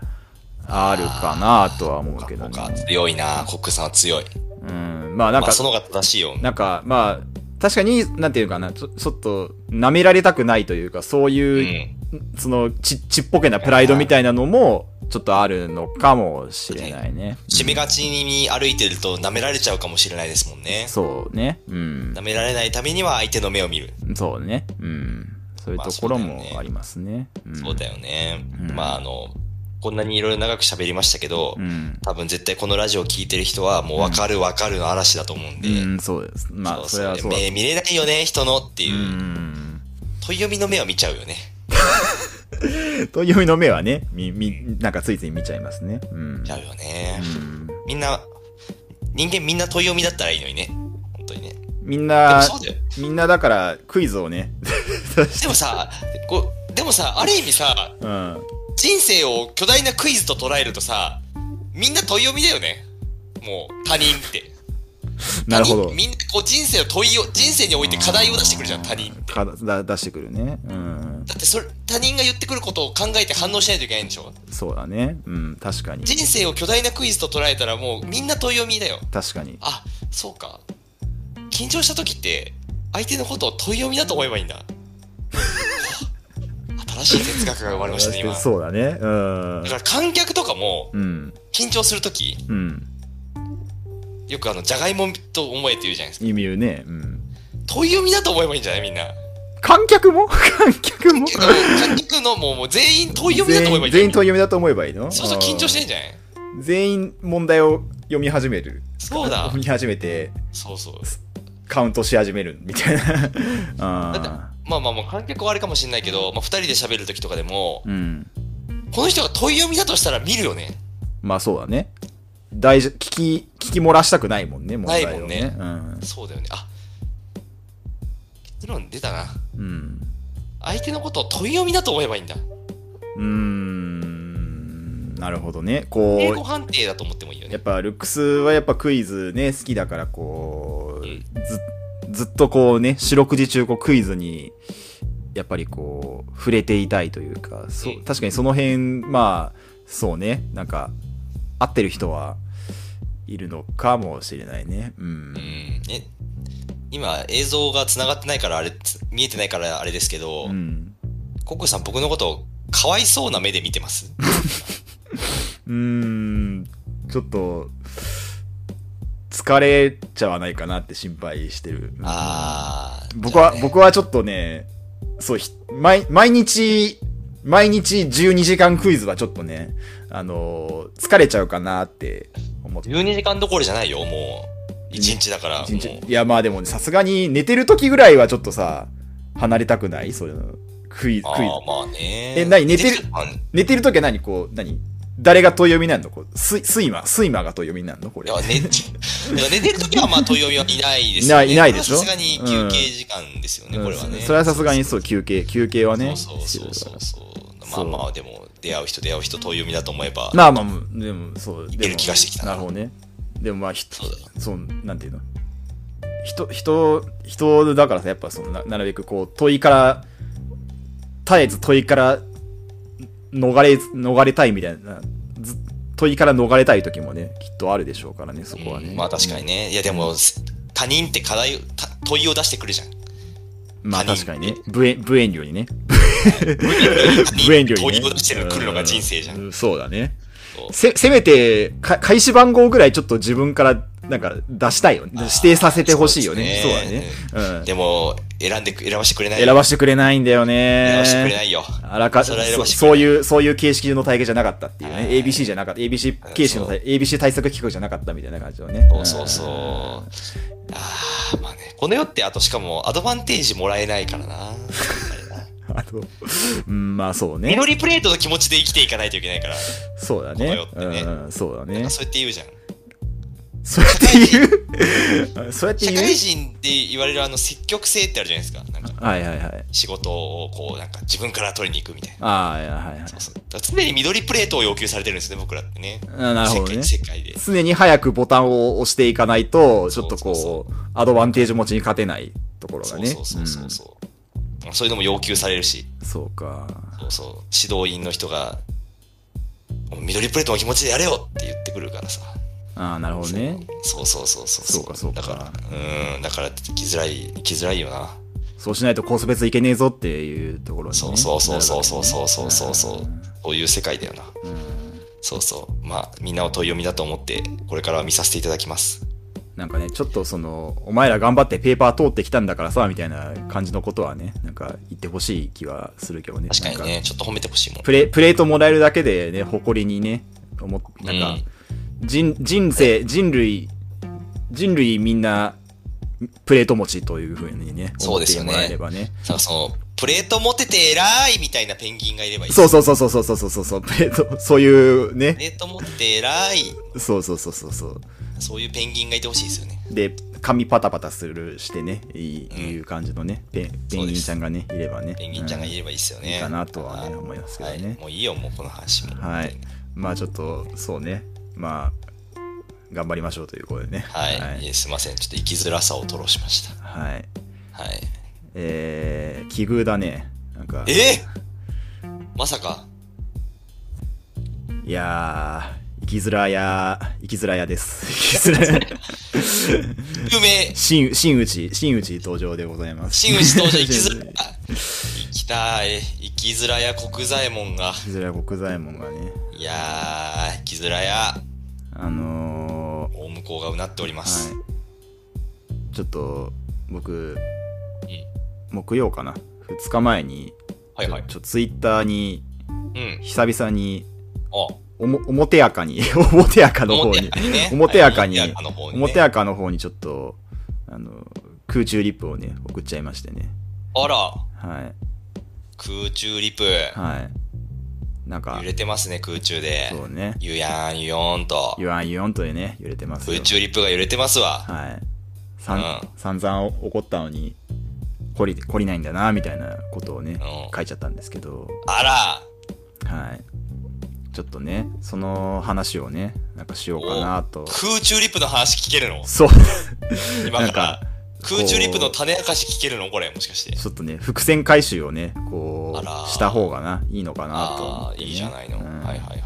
[0.68, 3.44] あるかなとは思うけどね強いな。
[3.48, 4.26] コックさんは強い。
[4.68, 6.36] うん、まあなんかまあ、、その方が正しいよ。
[6.42, 12.30] なんか、まあ、確かに、なんていうかな、ちょちょっと、舐められたくないというか、そうういう、ん。
[12.38, 17.38] そのち、ちっぽけなプライドみたいなのも、ちょっとあるのかもしれないね。
[17.50, 20.86] 締めがちに歩いてると舐められちゃうかもしれないですもんね。
[20.88, 21.60] そうね。
[21.68, 22.22] うん舐。
[22.22, 23.94] められないためには相手の目を見る。
[24.16, 24.66] そうね。
[24.80, 25.30] うん。
[25.64, 27.30] そういうところもありますね。
[27.48, 28.46] んそうだよね。
[28.60, 29.34] うんまああの、
[29.82, 32.00] こんなにいろいろ長く喋りましたけど、うん。
[32.04, 35.70] 多分絶対このラジオを聞いてる人はもう分かる分かるの嵐だと思うんで。
[35.70, 36.48] うん、そうです。
[36.52, 37.38] まあ、それはそうだ。
[37.38, 38.96] 目見れないよね、人のってういう。
[38.96, 39.82] ん。
[40.22, 41.36] 問い読みの目を見ちゃうよね。
[43.12, 46.02] というの目はね、み、み、なんかついつい見ちゃいますね。
[46.12, 46.52] うん見ち。
[46.52, 47.20] ゃうよね。
[47.20, 48.22] うんみんな、
[49.14, 50.70] 人間みんな問い読みだったらいいのにね。
[51.18, 51.56] 本当にね。
[51.82, 52.42] みんな
[52.98, 54.54] みんなだからクイズをね、
[55.42, 55.90] でもさ、
[56.28, 58.38] こう、でもさ、ある意味さ、うん。
[58.76, 61.20] 人生を巨大なクイズと捉えるとさ、
[61.74, 62.86] みんな問い読みだよね。
[63.42, 64.53] もう、他人って。
[65.48, 65.90] なるほど。
[65.92, 69.34] みんな、こう人生を問いを、人生において課題を出してくるじゃん、他人って。
[69.34, 70.60] かだ出してくるね。
[70.68, 71.26] うん。
[71.26, 74.34] だってそれ、他人が言ってくることを考えて反応しないといけないんでしょ？
[74.52, 75.18] そうだね。
[75.26, 76.04] うん、確かに。
[76.06, 79.00] 人生を巨大なクイズと捉えたらもうみんな問い読みだよ。
[79.12, 79.58] 確かに。
[79.62, 80.60] あ、そうか。
[81.52, 82.54] 緊張した時って、
[82.92, 84.64] 相手のことを問い読みだと思えばいいんだ。
[87.06, 88.36] 新しい哲学が生まれましたね、今。
[88.36, 88.98] そうだね。
[89.02, 89.70] うんだ。
[89.70, 91.34] から観客とかも、うん。
[91.52, 92.88] 緊張するとき、うん。
[94.30, 96.26] よくあの、じゃがいもと思えって言うじゃないですか。
[96.26, 96.84] 意味言うね。
[96.88, 97.20] うん。
[97.68, 98.82] 問い読みだと思えばいいんじゃない？
[98.82, 99.08] みんな。
[99.62, 100.28] 観客も？
[100.58, 101.26] 観客も？
[101.26, 105.12] けど、観客のもうもう全員問い読みだと思えばいいんじゃない全員問い読みだと思えばいいの？
[105.12, 106.08] そうそう、緊張してんじゃない
[106.56, 108.84] うん全員問題を読み始める。
[109.00, 109.58] そうだ読。
[109.58, 110.94] み始めて、そうそう。
[111.68, 113.04] カウントし始めるみたいな。
[113.04, 113.40] だって
[113.80, 118.28] あまあまあまあ、観客はあれかもしれないけど、まあ二人で喋るときとかでもー、うん。
[118.92, 120.78] この人が問い読みだとしたら見るよね。
[121.24, 121.90] まあそうだね。
[122.54, 125.56] 大事、聞き、聞き漏らしたくないもんね、問題をないもんね。
[125.58, 126.00] うん。
[126.02, 126.48] そうだよね。
[126.52, 126.68] あ、
[128.62, 129.26] 結論出たな。
[129.58, 130.02] うん。
[130.62, 132.36] 相手のことを問い読みだと思えばいいんだ。
[133.18, 135.16] うーん。
[135.16, 135.86] なるほどね。
[135.90, 137.54] こ英語う、判定だと思ってもいいよね。
[137.54, 141.60] やっぱルックスはやっぱクイズね、好きだからこう、うんず、
[142.12, 144.52] ずっとこうね、四六時中こうクイズに、
[145.34, 150.44] やっぱりこう、触れていたいというか、そううん確かにその辺、まあ、そうね。
[150.54, 150.92] なんか、
[151.60, 152.36] 合ってる人は
[153.28, 154.94] いるのかもしれないね。
[154.98, 155.06] うん。
[155.06, 155.38] うん。
[155.90, 156.06] え、
[156.92, 160.96] 今映像が繋がってないからあれ、つ見えてないからあれですけど、うん。
[161.46, 164.14] コックさん僕のことかわいそうな目で見てます
[165.68, 166.68] うーん、
[167.12, 167.70] ちょっと、
[169.30, 171.94] 疲れちゃわないかなって心配してる。
[172.04, 173.20] あー。
[173.20, 174.68] 僕は、僕はちょっとね、
[175.20, 177.00] そう、ひ毎、毎日、
[177.44, 179.76] 毎日12時間クイズはちょっとね、
[180.10, 182.30] あのー疲れちゃうかなって
[182.64, 182.90] 思って。
[182.90, 184.48] 12時間どころじゃないよ、も
[184.92, 184.94] う。
[184.94, 185.64] 1日だから。
[185.68, 188.88] 一日もういや、まあでもね、さすがに寝てる時ぐらいはちょっとさ、
[189.36, 190.14] 離れたくない？
[190.14, 190.44] そういうの。
[190.90, 191.52] クイズ、クイズ。
[191.52, 192.36] ああ、まあね。
[192.38, 192.66] え何？
[192.66, 192.98] 寝てる？
[193.12, 194.20] あ寝てる時は何？
[194.20, 194.80] こう、何？
[195.20, 196.10] 誰が問い読みなんの？
[196.10, 198.12] こう、スイ、スイマ、スイマが問い読みになるの？
[198.12, 198.40] これいや。
[198.42, 198.60] 寝、
[199.50, 201.54] 寝てるときはまあ問い読みはいないですいないよね。
[201.54, 201.98] いないでしょ？
[201.98, 204.18] さすがに休憩時間ですよね、これはね。
[204.20, 206.14] うんそれはさすがにそう、休憩、休憩はね。
[206.16, 207.33] そうそうそうそうそう。
[207.72, 210.32] まあまあ、でも、出会う人出会う人問い読みだと思えば。
[210.34, 210.66] まあまあ、
[211.00, 211.68] でも、そう。
[211.72, 212.92] いける気がしてきたななるほどね。
[213.40, 213.86] でもまあ、ひ
[214.38, 215.20] そうなんていうの？
[216.24, 220.06] 人、人、人だからさ、やっぱそのな、なるべくこう、問いから、
[221.26, 222.20] 絶えず問いから、
[223.34, 225.02] 逃れ、逃れたいみたいな、
[225.42, 225.58] ず
[225.96, 228.90] 問いから逃れたい時もね、きっとあるでしょうからね、そこはね。
[228.90, 229.72] うんまあ確かにね。
[229.72, 230.14] いやでも、
[230.74, 231.60] 他人って課題
[232.06, 232.88] 問いを出してくるじゃん。
[233.84, 234.56] まあ確かにね。
[234.68, 235.66] 無縁、無遠慮にね。
[237.48, 237.76] 無遠慮にね。
[237.76, 239.48] 問いを出してくるのが人生じゃん。
[239.48, 240.16] うそうだね。
[240.72, 245.12] せ、せめて、か、開始番号ぐらいちょっと自分から、なんか、出したいよね。
[245.16, 246.60] 指定させてほしいよね。
[246.62, 247.52] そうだそうですね。
[247.58, 247.66] うん。
[247.66, 249.46] でも、選んでく、選ばしてくれないよ。
[249.46, 250.90] 選ばしてくれないんだよね。
[250.90, 251.64] 選ばしてくれないよ。
[251.90, 254.96] あらか、そそういう、そういう形式の体系じゃなかったっていうね。
[254.96, 255.82] はい ABC じゃなかった。
[255.82, 258.88] ABC 形式の体、ABC 対策企画じゃなかったみたいな感じのね。
[258.90, 259.48] そうそうそう。
[259.48, 260.04] あ
[261.34, 261.74] あ、まあね。
[261.78, 264.54] この世ってあとしかもアドバンテージもらえないからな。
[265.74, 266.04] あと、
[266.68, 267.50] うん、まあそうね。
[267.50, 269.56] 緑プレートの気持ちで生きていかないといけないから。
[269.98, 270.40] そうだね。
[270.40, 271.90] この世ってねうん、そうだね。
[271.90, 272.48] そうやって言うじゃん。
[273.66, 275.54] そうやって言う？
[275.54, 276.06] そうやって社言う？
[276.06, 278.62] 会人って言われるあの積極性ってあるじゃないですか。
[278.74, 279.66] なんかはいはいはい。
[279.72, 282.28] 仕事をこうなんか自分から取りに行くみたいな。
[282.28, 283.10] ああ、いやはいはい。
[283.10, 286.02] そうそう常に緑プレートを要求されてるんですね、僕らってね。
[286.18, 286.84] あなるほどね。
[286.84, 287.36] 世界で。
[287.44, 293.08] 常に早くボタンを押していかないと、ちょっとこう、アドバンテージ持ちに勝てないところがね。
[293.08, 294.08] そうそうそうそうそう、
[294.72, 296.68] そういうのも要求されるし、うんそうか。
[297.00, 298.60] そうそう、指導員の人が、
[300.00, 302.22] 緑プレートの気持ちでやれよって言ってくるからさ。
[302.76, 303.60] ああ、なるほどね。
[303.84, 304.66] そうそうそうそう。
[304.66, 308.10] そうかそうかだから、うん、だから生きづらい、生きづらいよな。
[308.58, 311.00] そうしないとコース別いけねえぞっていうところに、ね。
[311.00, 313.22] そうそうそうそうそうそうそうそうそううん。
[313.44, 314.24] そういう世界だよな。
[314.44, 314.84] うん
[315.24, 315.88] そうそう。
[315.88, 319.08] まあ、みんなを問い読みだと思って、これからは見させていただきます。
[319.56, 326.50] なんかね、ちょっとその、お前ら頑張ってペーパー通ってきたんだからさ、みたいな感じのことはね、なんか言ってほしい気はするけどね。
[326.50, 327.84] 確かにね、ちょっと褒めてほしいもん。
[327.84, 330.24] プレ、プレートもらえるだけでね、誇りにね、
[330.60, 331.38] 思っなんか、
[332.02, 333.70] 人、人生、人類、
[334.52, 335.56] 人類みんな、
[336.46, 339.12] プレート持ちというふうにね、そうですよね思ってもらえればね。
[339.24, 342.52] その、プレート持てて偉いみたいなペンギンがいればいい。
[342.52, 346.76] そうそうそうそうそうそうそうそう、プレート、そういうねプ、レート持って偉い。
[346.98, 348.02] そうそうそうそうそう。
[348.44, 349.80] そういうペンギンがいてほしいですよね。
[349.90, 355.16] で、髪パタパタするしてね、いい、うんいう感じのね、ペンペンギンちゃんがね、いればね。
[355.18, 355.78] ペンギンちゃんがいる。
[355.78, 356.36] ればいいですよね。
[356.36, 359.16] いいかなとはねはい思いますけどねはいもういいよ、もうこの話も。
[359.22, 359.58] はい。
[359.96, 361.24] まあちょっと、そうね。
[361.56, 361.94] まあ、
[362.92, 364.06] 頑張りましょうということでね。
[364.10, 364.40] はい。
[364.40, 365.16] はいすいません。
[365.16, 366.84] ちょっと生きづらさを吐露しました。
[366.84, 367.26] はい。
[367.72, 368.02] はい。
[368.56, 370.30] えー、奇遇だね。
[370.56, 371.24] なんか、え
[372.36, 372.86] まさか
[374.86, 378.06] いやー、生きづらや、生きづらやです。
[378.06, 378.80] 生きづらや。
[380.32, 383.18] 有名新、 新内、新内登場でございます。
[383.18, 386.02] 新内登場生きづら、あ生きたい。
[386.02, 387.94] 生きづらや国左衛門が。
[387.94, 391.42] 生きづらや国左衛門がね、いやー、生きづらや。
[391.96, 394.50] あの大向こうがうなっておりまー、す。
[394.50, 395.96] はい。
[395.96, 396.52] ちょっと、
[396.90, 397.38] 僕、うん
[398.72, 399.36] 木曜かな
[399.68, 400.52] ？2日前に、
[400.96, 401.24] はいはい。
[401.28, 403.24] ちょツイッターに、うん。
[403.24, 404.06] 久々に、
[404.52, 404.68] あ、
[405.04, 408.54] おも、表やかに、 表やかの方に、ね表やかに、はい
[408.94, 410.36] 表やかの方にちょっと、
[410.90, 411.12] あの、
[411.68, 413.50] 空中リップをね、送っちゃいましてね。
[413.96, 414.94] あら、はい。
[415.78, 416.64] 空中リプ。
[416.64, 418.30] はい。
[418.30, 419.90] なんか揺、れてますね、空中で。
[419.92, 420.36] そうね。
[420.40, 421.76] ゆやん、ゆよんと。
[421.78, 423.34] ゆわんゆよんとでね、揺れてますよ。
[423.34, 424.60] 空中リプが揺れてますわ。
[424.60, 425.04] はい。
[425.60, 427.56] さん、うん散々怒ったのに、
[428.36, 430.40] 懲り、懲りないんだな、みたいなことをね、うん
[430.74, 432.42] 書いちゃったんですけど、あら、
[433.10, 433.42] はい。
[434.34, 437.66] ちょっとね、その話をね、なんかしようかなと。
[437.66, 439.24] 空中リプの話聞けるの？
[439.26, 439.50] そう。
[440.48, 440.64] 今か。
[440.64, 441.02] なんから
[441.44, 443.12] 空中リプの種明かし聞けるの？
[443.12, 443.76] これ、もしかして。
[443.76, 448.16] ちょっとね、伏線回収をね、こう、した方がな、いいのかなと思ああ。
[448.18, 448.80] いいじゃないの。
[448.80, 449.42] うんはいはいはい。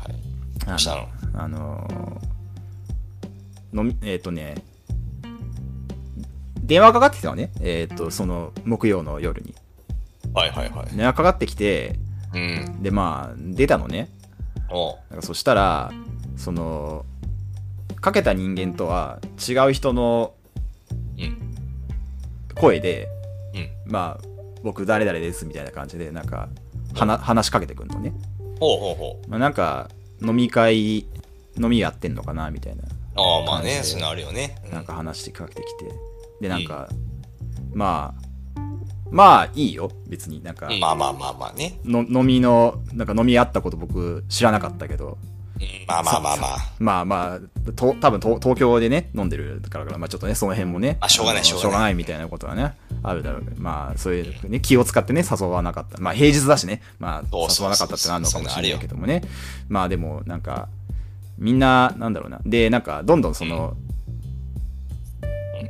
[0.65, 1.09] どうしたの？
[1.33, 4.55] あのー、のみ、えっ、とね、
[6.63, 7.51] 電話かかってきたのね。
[7.59, 9.53] えっ、と、その、木曜の夜に。
[10.33, 10.95] はいはいはい。
[10.95, 11.99] 電話かかってきて、
[12.33, 12.83] うん。
[12.83, 14.09] で、まあ、出たのね。
[15.09, 15.91] なんかそしたら、
[16.35, 17.05] その、
[18.01, 20.33] かけた人間とは違う人の
[21.17, 21.55] うん。
[22.55, 23.07] 声で、
[23.53, 23.91] うん。
[23.91, 24.27] まあ、
[24.63, 26.49] 僕誰々ですみたいな感じで、なんか、
[26.95, 28.13] 話しかけてくんのね。
[28.59, 29.29] ほうほうほう。
[29.29, 29.89] まあ、なんか、
[30.21, 30.99] 飲み会、
[31.59, 32.83] 飲みやってんのかなみたいな。
[33.15, 34.55] ああ、まあね、そういうのあるよね。
[34.65, 35.91] うんなんか話してかけてきて。
[36.41, 36.89] で、なんか、
[37.73, 38.26] まあ、
[39.11, 40.43] まあいいよ、別に。
[40.43, 41.79] なんか、まあまあまあまあね。
[41.85, 45.37] の飲みの、なんか飲みあったこと僕知らなかったけど、うん
[45.87, 46.57] まあまあまあまあ。
[46.79, 55.99] まあまあ、と多分東東京でね、飲んでるからから、まあちょっとね、その辺もね、あしょうがないのしょうがないみたいなことはね、あるだろうけど、まあそういうね、気を使ってね、誘わなかった。
[55.99, 59.21] まあ平日だしね、まあ誘わなかったってなるのかもしれないけどもね。
[59.67, 60.67] まあでも、なんか、
[61.37, 62.39] みんな、なんだろうな。
[62.45, 63.75] で、なんか、どんどんその、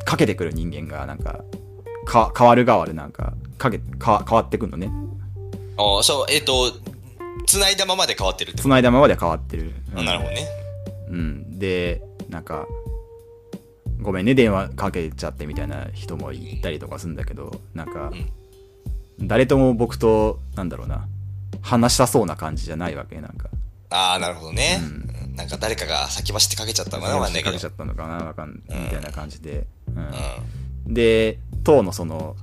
[0.05, 1.41] かけてくる人間が、なんか、
[2.07, 4.89] か変わる変わる、なんか、かけ、か変わってくるのね。
[5.77, 6.71] ああ、そう、えっ、と、
[7.45, 9.73] 繋いだままで変わってるってこ繋いだままで変わってる。
[9.95, 10.47] と、なるほどね。
[11.09, 12.67] うん、でなんか
[14.01, 18.11] ごめんね電話かけちゃってみたいな人もいたりとかするんだけどなんか、
[19.19, 21.07] 誰とも僕となんだろうな
[21.61, 23.49] 話したそうな感じじゃないわけなんか
[23.89, 27.51] ああ、なるほどね、うんなんか誰かが先走ってかけちゃったのかなわかんないけど。
[27.51, 30.11] かけちゃったのかなわかんみたいな感じで、うんうん。
[30.87, 32.35] で当のその、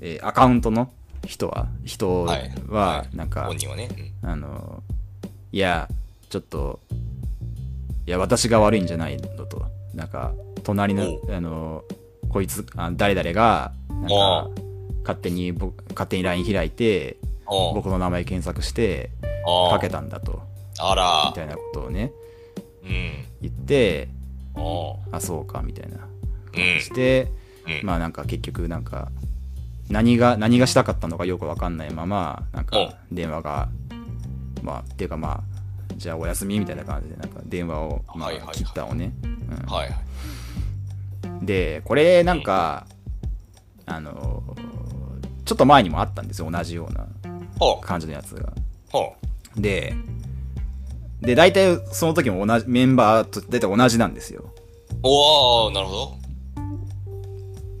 [0.00, 0.90] えーアカウントの
[1.26, 3.88] 人は人は、なんか、本人はね。
[4.22, 4.82] うんあの、
[5.52, 5.88] いや、
[6.30, 6.80] ちょっと、
[8.06, 9.66] いや、私が悪いんじゃないのと。
[9.94, 11.84] なんか、隣のお、あの、
[12.28, 14.50] こいつ、あ誰々が、なんおか、
[15.02, 17.16] 勝手に、僕勝手に LINE 開いて、
[17.46, 19.10] 僕の名前検索して、
[19.70, 20.42] かけたんだと。
[20.78, 22.12] あらみたいなことをね、
[22.82, 23.24] うん。
[23.42, 24.08] 言って、
[25.12, 26.08] あ、そうか、みたいな。
[26.56, 26.80] うん。
[26.80, 27.30] して、
[27.66, 29.10] うんまあなんか結局なんか、
[29.88, 33.68] 何が、何がしたかったのかよくわかんないまま、なんか電話が、
[34.62, 35.40] まあ、っていうかまあ、
[35.96, 39.12] じゃあお休みみたいな感じで、なんか電話を、まあ切ったをね。
[39.66, 39.88] はいはい。
[39.88, 40.14] うん
[41.42, 42.86] で、これなんか、
[43.86, 47.06] あのー、ちょっと前にもあったんですよ、同じような。
[47.82, 48.52] 感じのやつが。
[48.90, 49.14] ほ
[49.56, 49.94] で、
[51.20, 54.44] で、大体その時も同じ、メンバーと大体同じなんですよ。
[54.44, 54.98] う。
[55.02, 56.23] おおなるほど。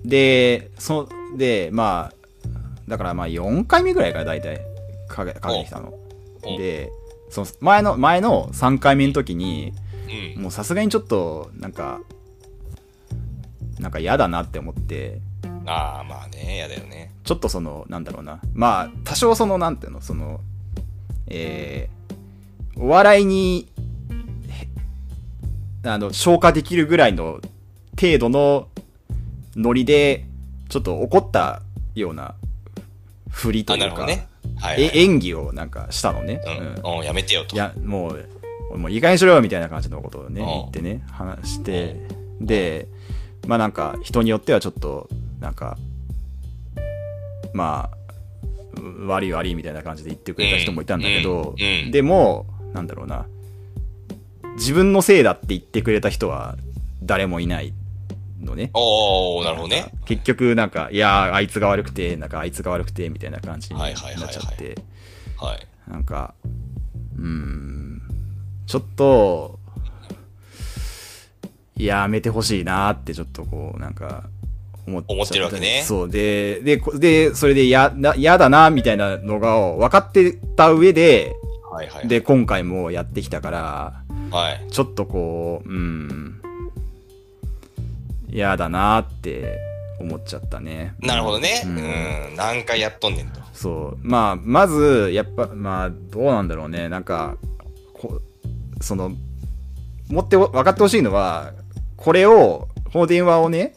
[0.04, 2.14] で、そで、まあ、
[2.88, 4.60] だからまあ4回目ぐらいから大体
[5.08, 5.94] かけかけてきたの。
[6.42, 6.90] おで、
[7.30, 9.72] その前の、前の3回目の時に、
[10.36, 10.42] うん。
[10.42, 12.00] もうさすがにちょっと、なんか、
[13.80, 15.20] なんか嫌だなって思って、
[15.66, 17.10] ああ、まあね、やだよね。
[17.24, 18.40] ちょっとその、なんだろうな。
[18.52, 20.40] まあ、多少その、なんていうの、その、
[21.26, 23.68] えー、お笑いに、
[25.82, 27.40] へあの、消化できるぐらいの
[27.98, 28.68] 程度の
[29.56, 30.24] ノリで、
[30.68, 31.62] ちょっと怒った
[31.94, 32.34] ような
[33.30, 34.26] 振りとあ、いうか、ね。
[34.60, 34.90] はい、はい。
[34.94, 36.40] え演技をなんかしたのね。
[36.84, 36.98] うん。
[36.98, 37.54] うん、やめてよと。
[37.54, 38.16] いや、も
[38.72, 41.96] う、もういい加減にしろよみたいな感じのことをね、うん言ってね、話して、
[42.40, 42.88] で、
[43.46, 45.08] まあなんか、人によってはちょっと、
[45.40, 45.76] なんか、
[47.52, 53.26] まあ、う悪い悪いみたいな感じで言ってくれた人もいたんだけど、うんうんでも、なんだろうな、
[54.56, 56.56] 自分のせいだって言ってくれた人は
[57.02, 57.72] 誰もいない
[58.44, 58.70] のね。
[58.74, 59.86] おおなるほどね。
[60.04, 64.78] 結局なんか、いやー、あいつが悪くて、なんかあいつが悪くて、みたいな感じになっちゃはいはいはいはって、
[65.38, 65.90] はい。
[65.90, 66.34] なんか、
[67.16, 68.02] うーん、
[68.66, 69.58] ちょっと、
[71.76, 74.24] やめてほしいなってちょっとこう、なんか、
[74.86, 76.10] 思っ思ってるわけねそう。
[76.10, 81.34] で、で、こで、それでや、な嫌だな、みたいなのが分かってた上で、
[81.70, 82.08] はいはい。
[82.08, 84.70] で、今回もやってきたから、はい。
[84.70, 86.40] ちょっとこう、うん、
[88.34, 89.60] 嫌だなって
[90.00, 90.94] 思っちゃったね。
[91.00, 91.62] なるほどね。
[91.64, 92.36] ううんん。
[92.36, 93.40] 何回やっとんねんと。
[93.52, 93.98] そう。
[94.02, 96.88] まあ、まず、やっぱ、まあ、どうなんだろうね。
[96.88, 97.36] なんか、
[97.94, 98.20] こ
[98.80, 99.12] その、
[100.08, 101.52] 持って分かってほしいのは、
[101.96, 103.72] これを、この電話をね、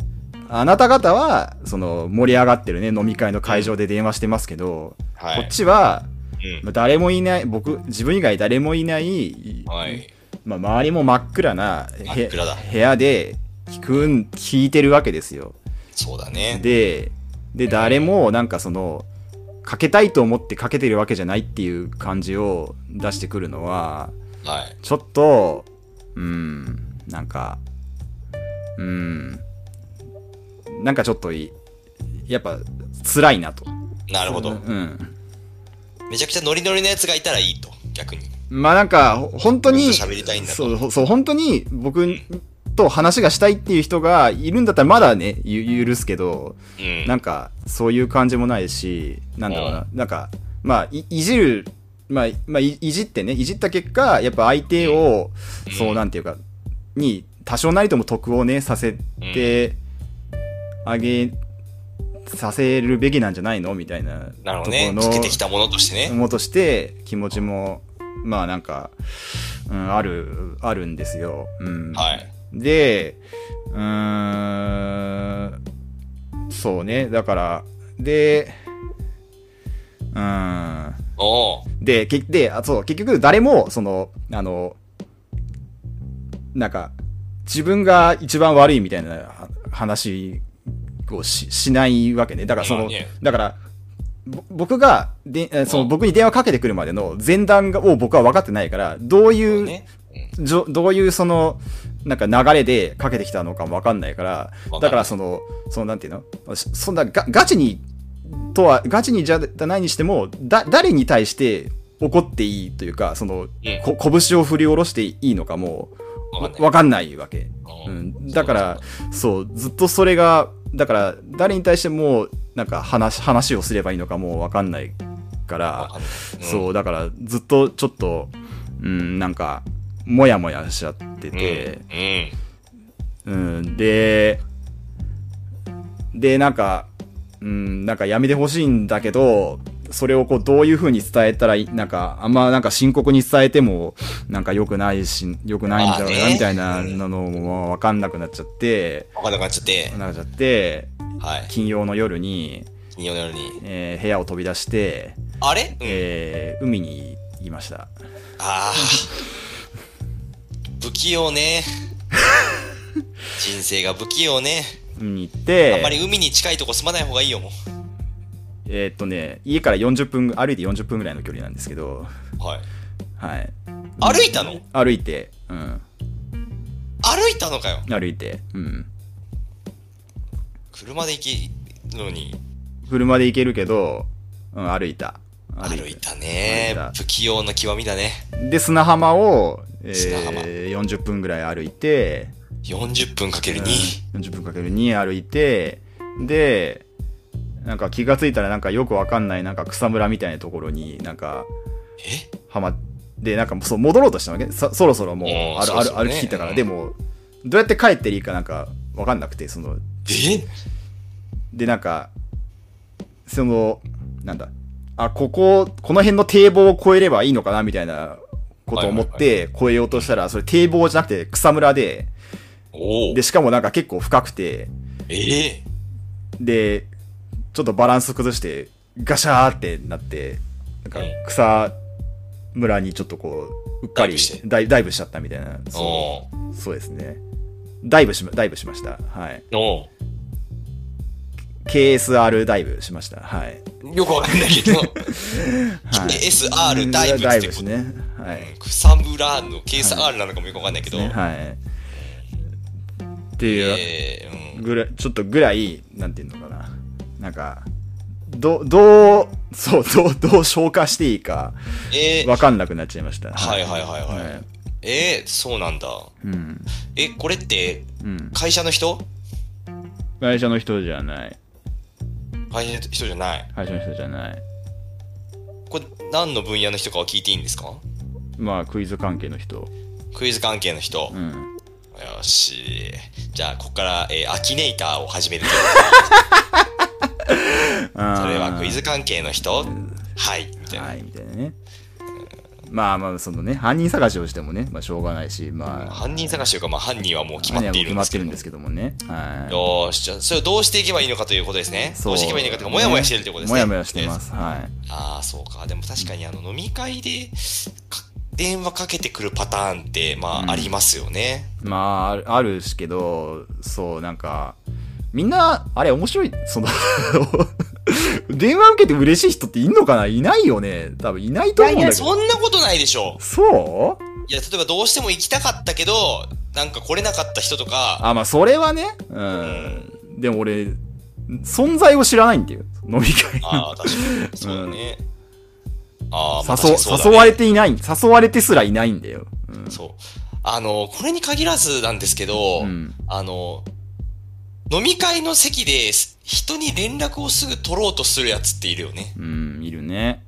[0.49, 5.41] あなた方は、その、盛り上がってるね、飲み会の会場で電話してますけど、はい。
[5.41, 6.03] こっちは、
[6.43, 6.63] うん。
[6.63, 10.07] まあ誰もいない、僕、自分以外誰もいない、はい。
[10.45, 11.87] まあ、周りも真っ暗な
[12.31, 13.35] 暗だ部屋で
[13.67, 15.53] 聞くん、聞いてるわけですよ。
[15.91, 16.59] そうだね。
[16.61, 17.11] で、
[17.55, 19.05] で、誰もなんかその、
[19.63, 24.11] かけたいと思ってかけてるわけじゃないっていう感じを出してくるのは、
[24.45, 24.77] はい。
[24.81, 25.65] ちょっと、
[26.15, 27.57] うーん、なんか、
[28.77, 29.39] うーん、
[30.83, 31.51] なんかちょっとい、
[32.27, 32.59] やっぱ
[33.03, 33.65] 辛いなと。
[34.09, 34.51] なるほど。
[34.51, 34.97] うん。
[36.09, 37.69] めちゃくちゃノリノリのやつがいたらいいと。
[37.93, 38.21] 逆に。
[38.49, 42.07] まあなんか、ほ本当に、喋りたいんだとそう、ほそう、本当に僕
[42.77, 47.05] と話がしたいっていう人がいるんだったらまだね、ゆ許すけど、うん。
[47.05, 50.29] なんか、そういう感じもないし、なんだろうな、なんか、
[50.63, 51.65] まあ、いいじる、
[52.07, 55.31] まあ、まあ、いいじってね、いじった結果、やっぱ相手を、
[55.67, 56.37] うんそう、なんていうか、
[56.95, 58.97] に、多少なりとも得をね、させ
[59.33, 59.75] て
[60.85, 61.31] あげ、
[62.27, 63.73] させるべきなんじゃないの？
[63.73, 64.93] みたいななるほどね。
[64.93, 66.09] ところのかけてきたものとしてね。
[66.09, 67.81] ものとして、気持ちも、
[68.25, 68.89] まあなんか、
[69.69, 71.47] うん、ある、あるんですよ。
[71.61, 71.93] うん。
[71.93, 72.29] はい。
[72.53, 73.17] で、
[73.71, 75.63] うーん、
[76.49, 77.63] そうね、だから、
[77.99, 78.53] で、
[80.13, 80.93] うーん、
[81.81, 84.75] で、けで、あ、そう、結局誰も、その、あの、
[86.53, 86.91] なんか、
[87.45, 90.41] 自分が一番悪いみたいなは話
[91.11, 92.45] をししないわけね。
[92.45, 92.89] だからその、
[93.21, 93.55] だから、
[94.25, 95.89] ぼ僕が、で、えそのうん。
[95.89, 99.85] 僕に電話かけてくるまでの前段がを僕は分かってないから、どういう、ね。
[100.39, 101.59] じょどういうその、
[102.07, 104.51] なんか流れでかけてきたのかもわかんないから
[104.81, 106.55] だからその、そのなんていうの？
[106.55, 107.81] そそんなガガチに、
[108.53, 113.49] とは、ガチにじゃないにしても、だ、誰に対して怒っていいというか、その、うん
[113.83, 115.89] こ拳を振り下ろしていいのかも、
[116.59, 117.15] わかんない。
[117.15, 117.49] わけ。
[117.87, 118.31] ううんん。
[118.31, 118.79] だから、
[119.11, 124.91] そう、ずっとそれが、だから、誰に対しても、なんか話、話をすればいいのかもわかんない
[125.47, 125.89] から、
[126.41, 128.29] そう、だから、ずっとちょっと、
[128.81, 129.63] うん、なんか、
[130.07, 131.79] もやもやしちゃってて、
[133.25, 133.77] うん。
[133.77, 134.39] で、
[136.15, 136.87] で、なんか、
[137.41, 139.59] うん、なんかやめてほしいんだけど、
[139.91, 143.95] それをこう、どういう風に伝えたらいい、なんか、あんまなんか深刻に伝えても、
[144.27, 149.93] なんか良くないし、良くないんだろうな、みたいなのもわかんなくなっちゃって、わかんなくなっちゃって。
[149.97, 150.87] なっちゃって、
[151.19, 151.45] はい。
[151.49, 153.39] 金曜の夜に、金曜の夜に。
[153.63, 155.63] えー部屋を飛び出して、あれ？
[155.63, 155.77] うん。
[155.81, 157.75] えー海に行きました。
[157.75, 157.87] あ
[158.39, 158.73] あ。
[160.79, 161.63] 不器用ね。
[163.39, 164.63] 人生が不器用ね。
[164.99, 167.51] 海に行って、あんまり海に近いとこ住まない方がいいよ、も
[168.67, 172.07] えーっとね、家から40分、歩いて40分ぐらいの距離なんですけど、
[172.39, 172.43] う。
[172.43, 172.59] はい。
[173.17, 173.49] はい。
[173.99, 174.59] 歩いたの？
[174.73, 175.81] 歩いて、うん。
[177.01, 177.79] 歩いたのかよ。
[177.87, 178.85] 歩いて、うん。
[180.71, 182.35] 車で行きのに、
[182.89, 184.05] 車で行けるけど、
[184.53, 185.19] うん、歩いた。
[185.55, 186.75] 歩いたね。
[186.95, 188.11] 不器用の極みだね。
[188.51, 189.61] で、砂浜を、
[189.91, 192.29] えー、40分ぐらい歩いて、
[192.63, 194.19] 40分かける2。
[194.19, 195.81] 40分かける2歩いて、
[196.25, 196.85] で、
[197.65, 201.45] なんか気がついたらなんかよくわかんないなんか草むらみたいなところになんか
[201.99, 202.29] え？
[202.49, 202.75] はま
[203.17, 204.51] で、なんかそう戻ろうとしたわけ？
[204.51, 206.09] そそろそろもううん歩そうそうね。
[206.09, 206.55] 歩歩き切ったから、うん。
[206.55, 206.93] でも、
[207.45, 209.77] どうやって帰っていいかなんかわかんなくて、その、
[210.09, 210.45] え？
[211.53, 212.09] で、なんか、
[213.25, 213.81] その、
[214.23, 214.49] なんだ、
[214.95, 218.17] あ、ここ、この辺の堤防を越えればいいのかなみたいな
[218.67, 222.07] ことを思っはいて越えようとしたら、それ堤防じゃなくて草むらで、
[223.15, 224.67] で、しかもなんか結構深くて、
[225.09, 225.63] ええ。
[226.39, 226.85] で、
[227.53, 228.67] ちょっとバランス崩して、
[229.03, 230.37] ガシャーってなって、
[230.83, 231.71] なんか草
[232.53, 233.49] むらにちょっとこ
[233.81, 234.47] う、うっかりダイブして。
[234.67, 235.59] ダイブしちゃったみたいな。
[235.69, 236.53] そおう。
[236.53, 237.17] そうですね。
[237.83, 238.99] ダイブしま、ダイブしました。
[239.09, 239.43] はい。
[241.67, 243.21] KSR ダイブしました。
[243.21, 243.61] はい。
[243.83, 244.89] ーよくわかんないけど、 はい
[246.09, 247.85] KSR ダイブダイブですね。
[248.17, 248.43] はい。
[248.59, 251.57] 草むらの KSR なのかもよくわかんないけど、ねはい。
[253.35, 256.69] っていう、ぐらい、ちょっとぐらい、なんていうのかな。
[257.19, 257.63] なんか、
[258.29, 261.53] ど、どう、そう、どう、どう消化していいか、
[261.93, 263.31] えーわかんなくなっちゃいました。
[263.31, 264.23] はいはいはいはい。
[264.23, 264.43] はい
[264.81, 265.87] えー、そうなんだ。
[266.23, 266.61] うん。
[266.95, 268.31] え、これって、うん。
[268.33, 269.01] 会社の人？
[270.19, 271.37] 会社の人じゃない。
[272.51, 273.51] 会社の人じゃない。
[273.55, 274.41] 会社の人じゃない。
[275.69, 277.73] これ、何の分野の人かは聞いていいんですか？
[278.37, 279.67] まあ、クイズ関係の人。
[280.15, 281.11] クイズ関係の人。
[281.13, 281.29] うん。
[281.31, 282.93] よし。
[283.33, 285.45] じゃあ、ここから、えーアキネイターを始める
[287.93, 289.65] それはクイズ関係の人
[290.15, 290.47] はい。
[290.59, 290.85] みたいな。
[290.87, 291.53] はい、みたいなね。
[292.71, 298.95] まあまあ、そのね、犯人探しをしてもね、まあ、しょうがないし、まあ、犯人探しというか、まあ、犯人はもう決まっているんですけどまってるんですけどもね。
[299.07, 299.51] はい。
[299.51, 301.93] よーし、じゃあ、それをどうしていけばいいのかということですね。
[301.95, 303.53] そうどうしていけばいいのかというか、もやもやしてるということですね。
[303.53, 304.31] もやもやしてます。
[304.31, 304.69] はい。
[304.89, 305.65] ああ、そうか。
[305.67, 307.29] でも確かにあの飲み会で
[307.89, 308.03] か
[308.33, 311.45] 電話かけてくるパターンって、まうんあありますよね。
[311.63, 314.55] まあ、あるあるしけど、そう、なんか、
[315.11, 316.67] みんな、あれ面白い、その、
[318.29, 320.07] 電話受けて嬉しい人っていんのかな？
[320.07, 320.91] いないよね。
[321.01, 321.97] 多分いないと思うんだけど。
[321.97, 323.17] そんなことないでしょ。
[323.19, 324.03] そう？
[324.29, 328.97] いや、例えばどうしても行きたかったけど、なんか来れなかった人とか、あ、まあ、それはね。
[329.09, 329.91] うん。
[330.19, 330.67] でも俺、
[331.43, 332.61] 存在を知らないんだよ。
[332.89, 333.47] 飲み会の。
[333.53, 333.95] ああ、確か
[334.31, 334.37] に。
[334.37, 334.97] そうだね。
[336.11, 339.27] ああ、まあね誘われていない、誘われてすらいないんだよ。
[339.49, 339.71] うん。
[339.71, 339.89] そう。
[340.43, 343.63] あの、これに限らずなんですけど、うんあの、
[344.71, 349.13] 飲み会の席です人に連絡をすぐ取ろうとするやつっているよね。
[349.17, 350.21] うん、いるね。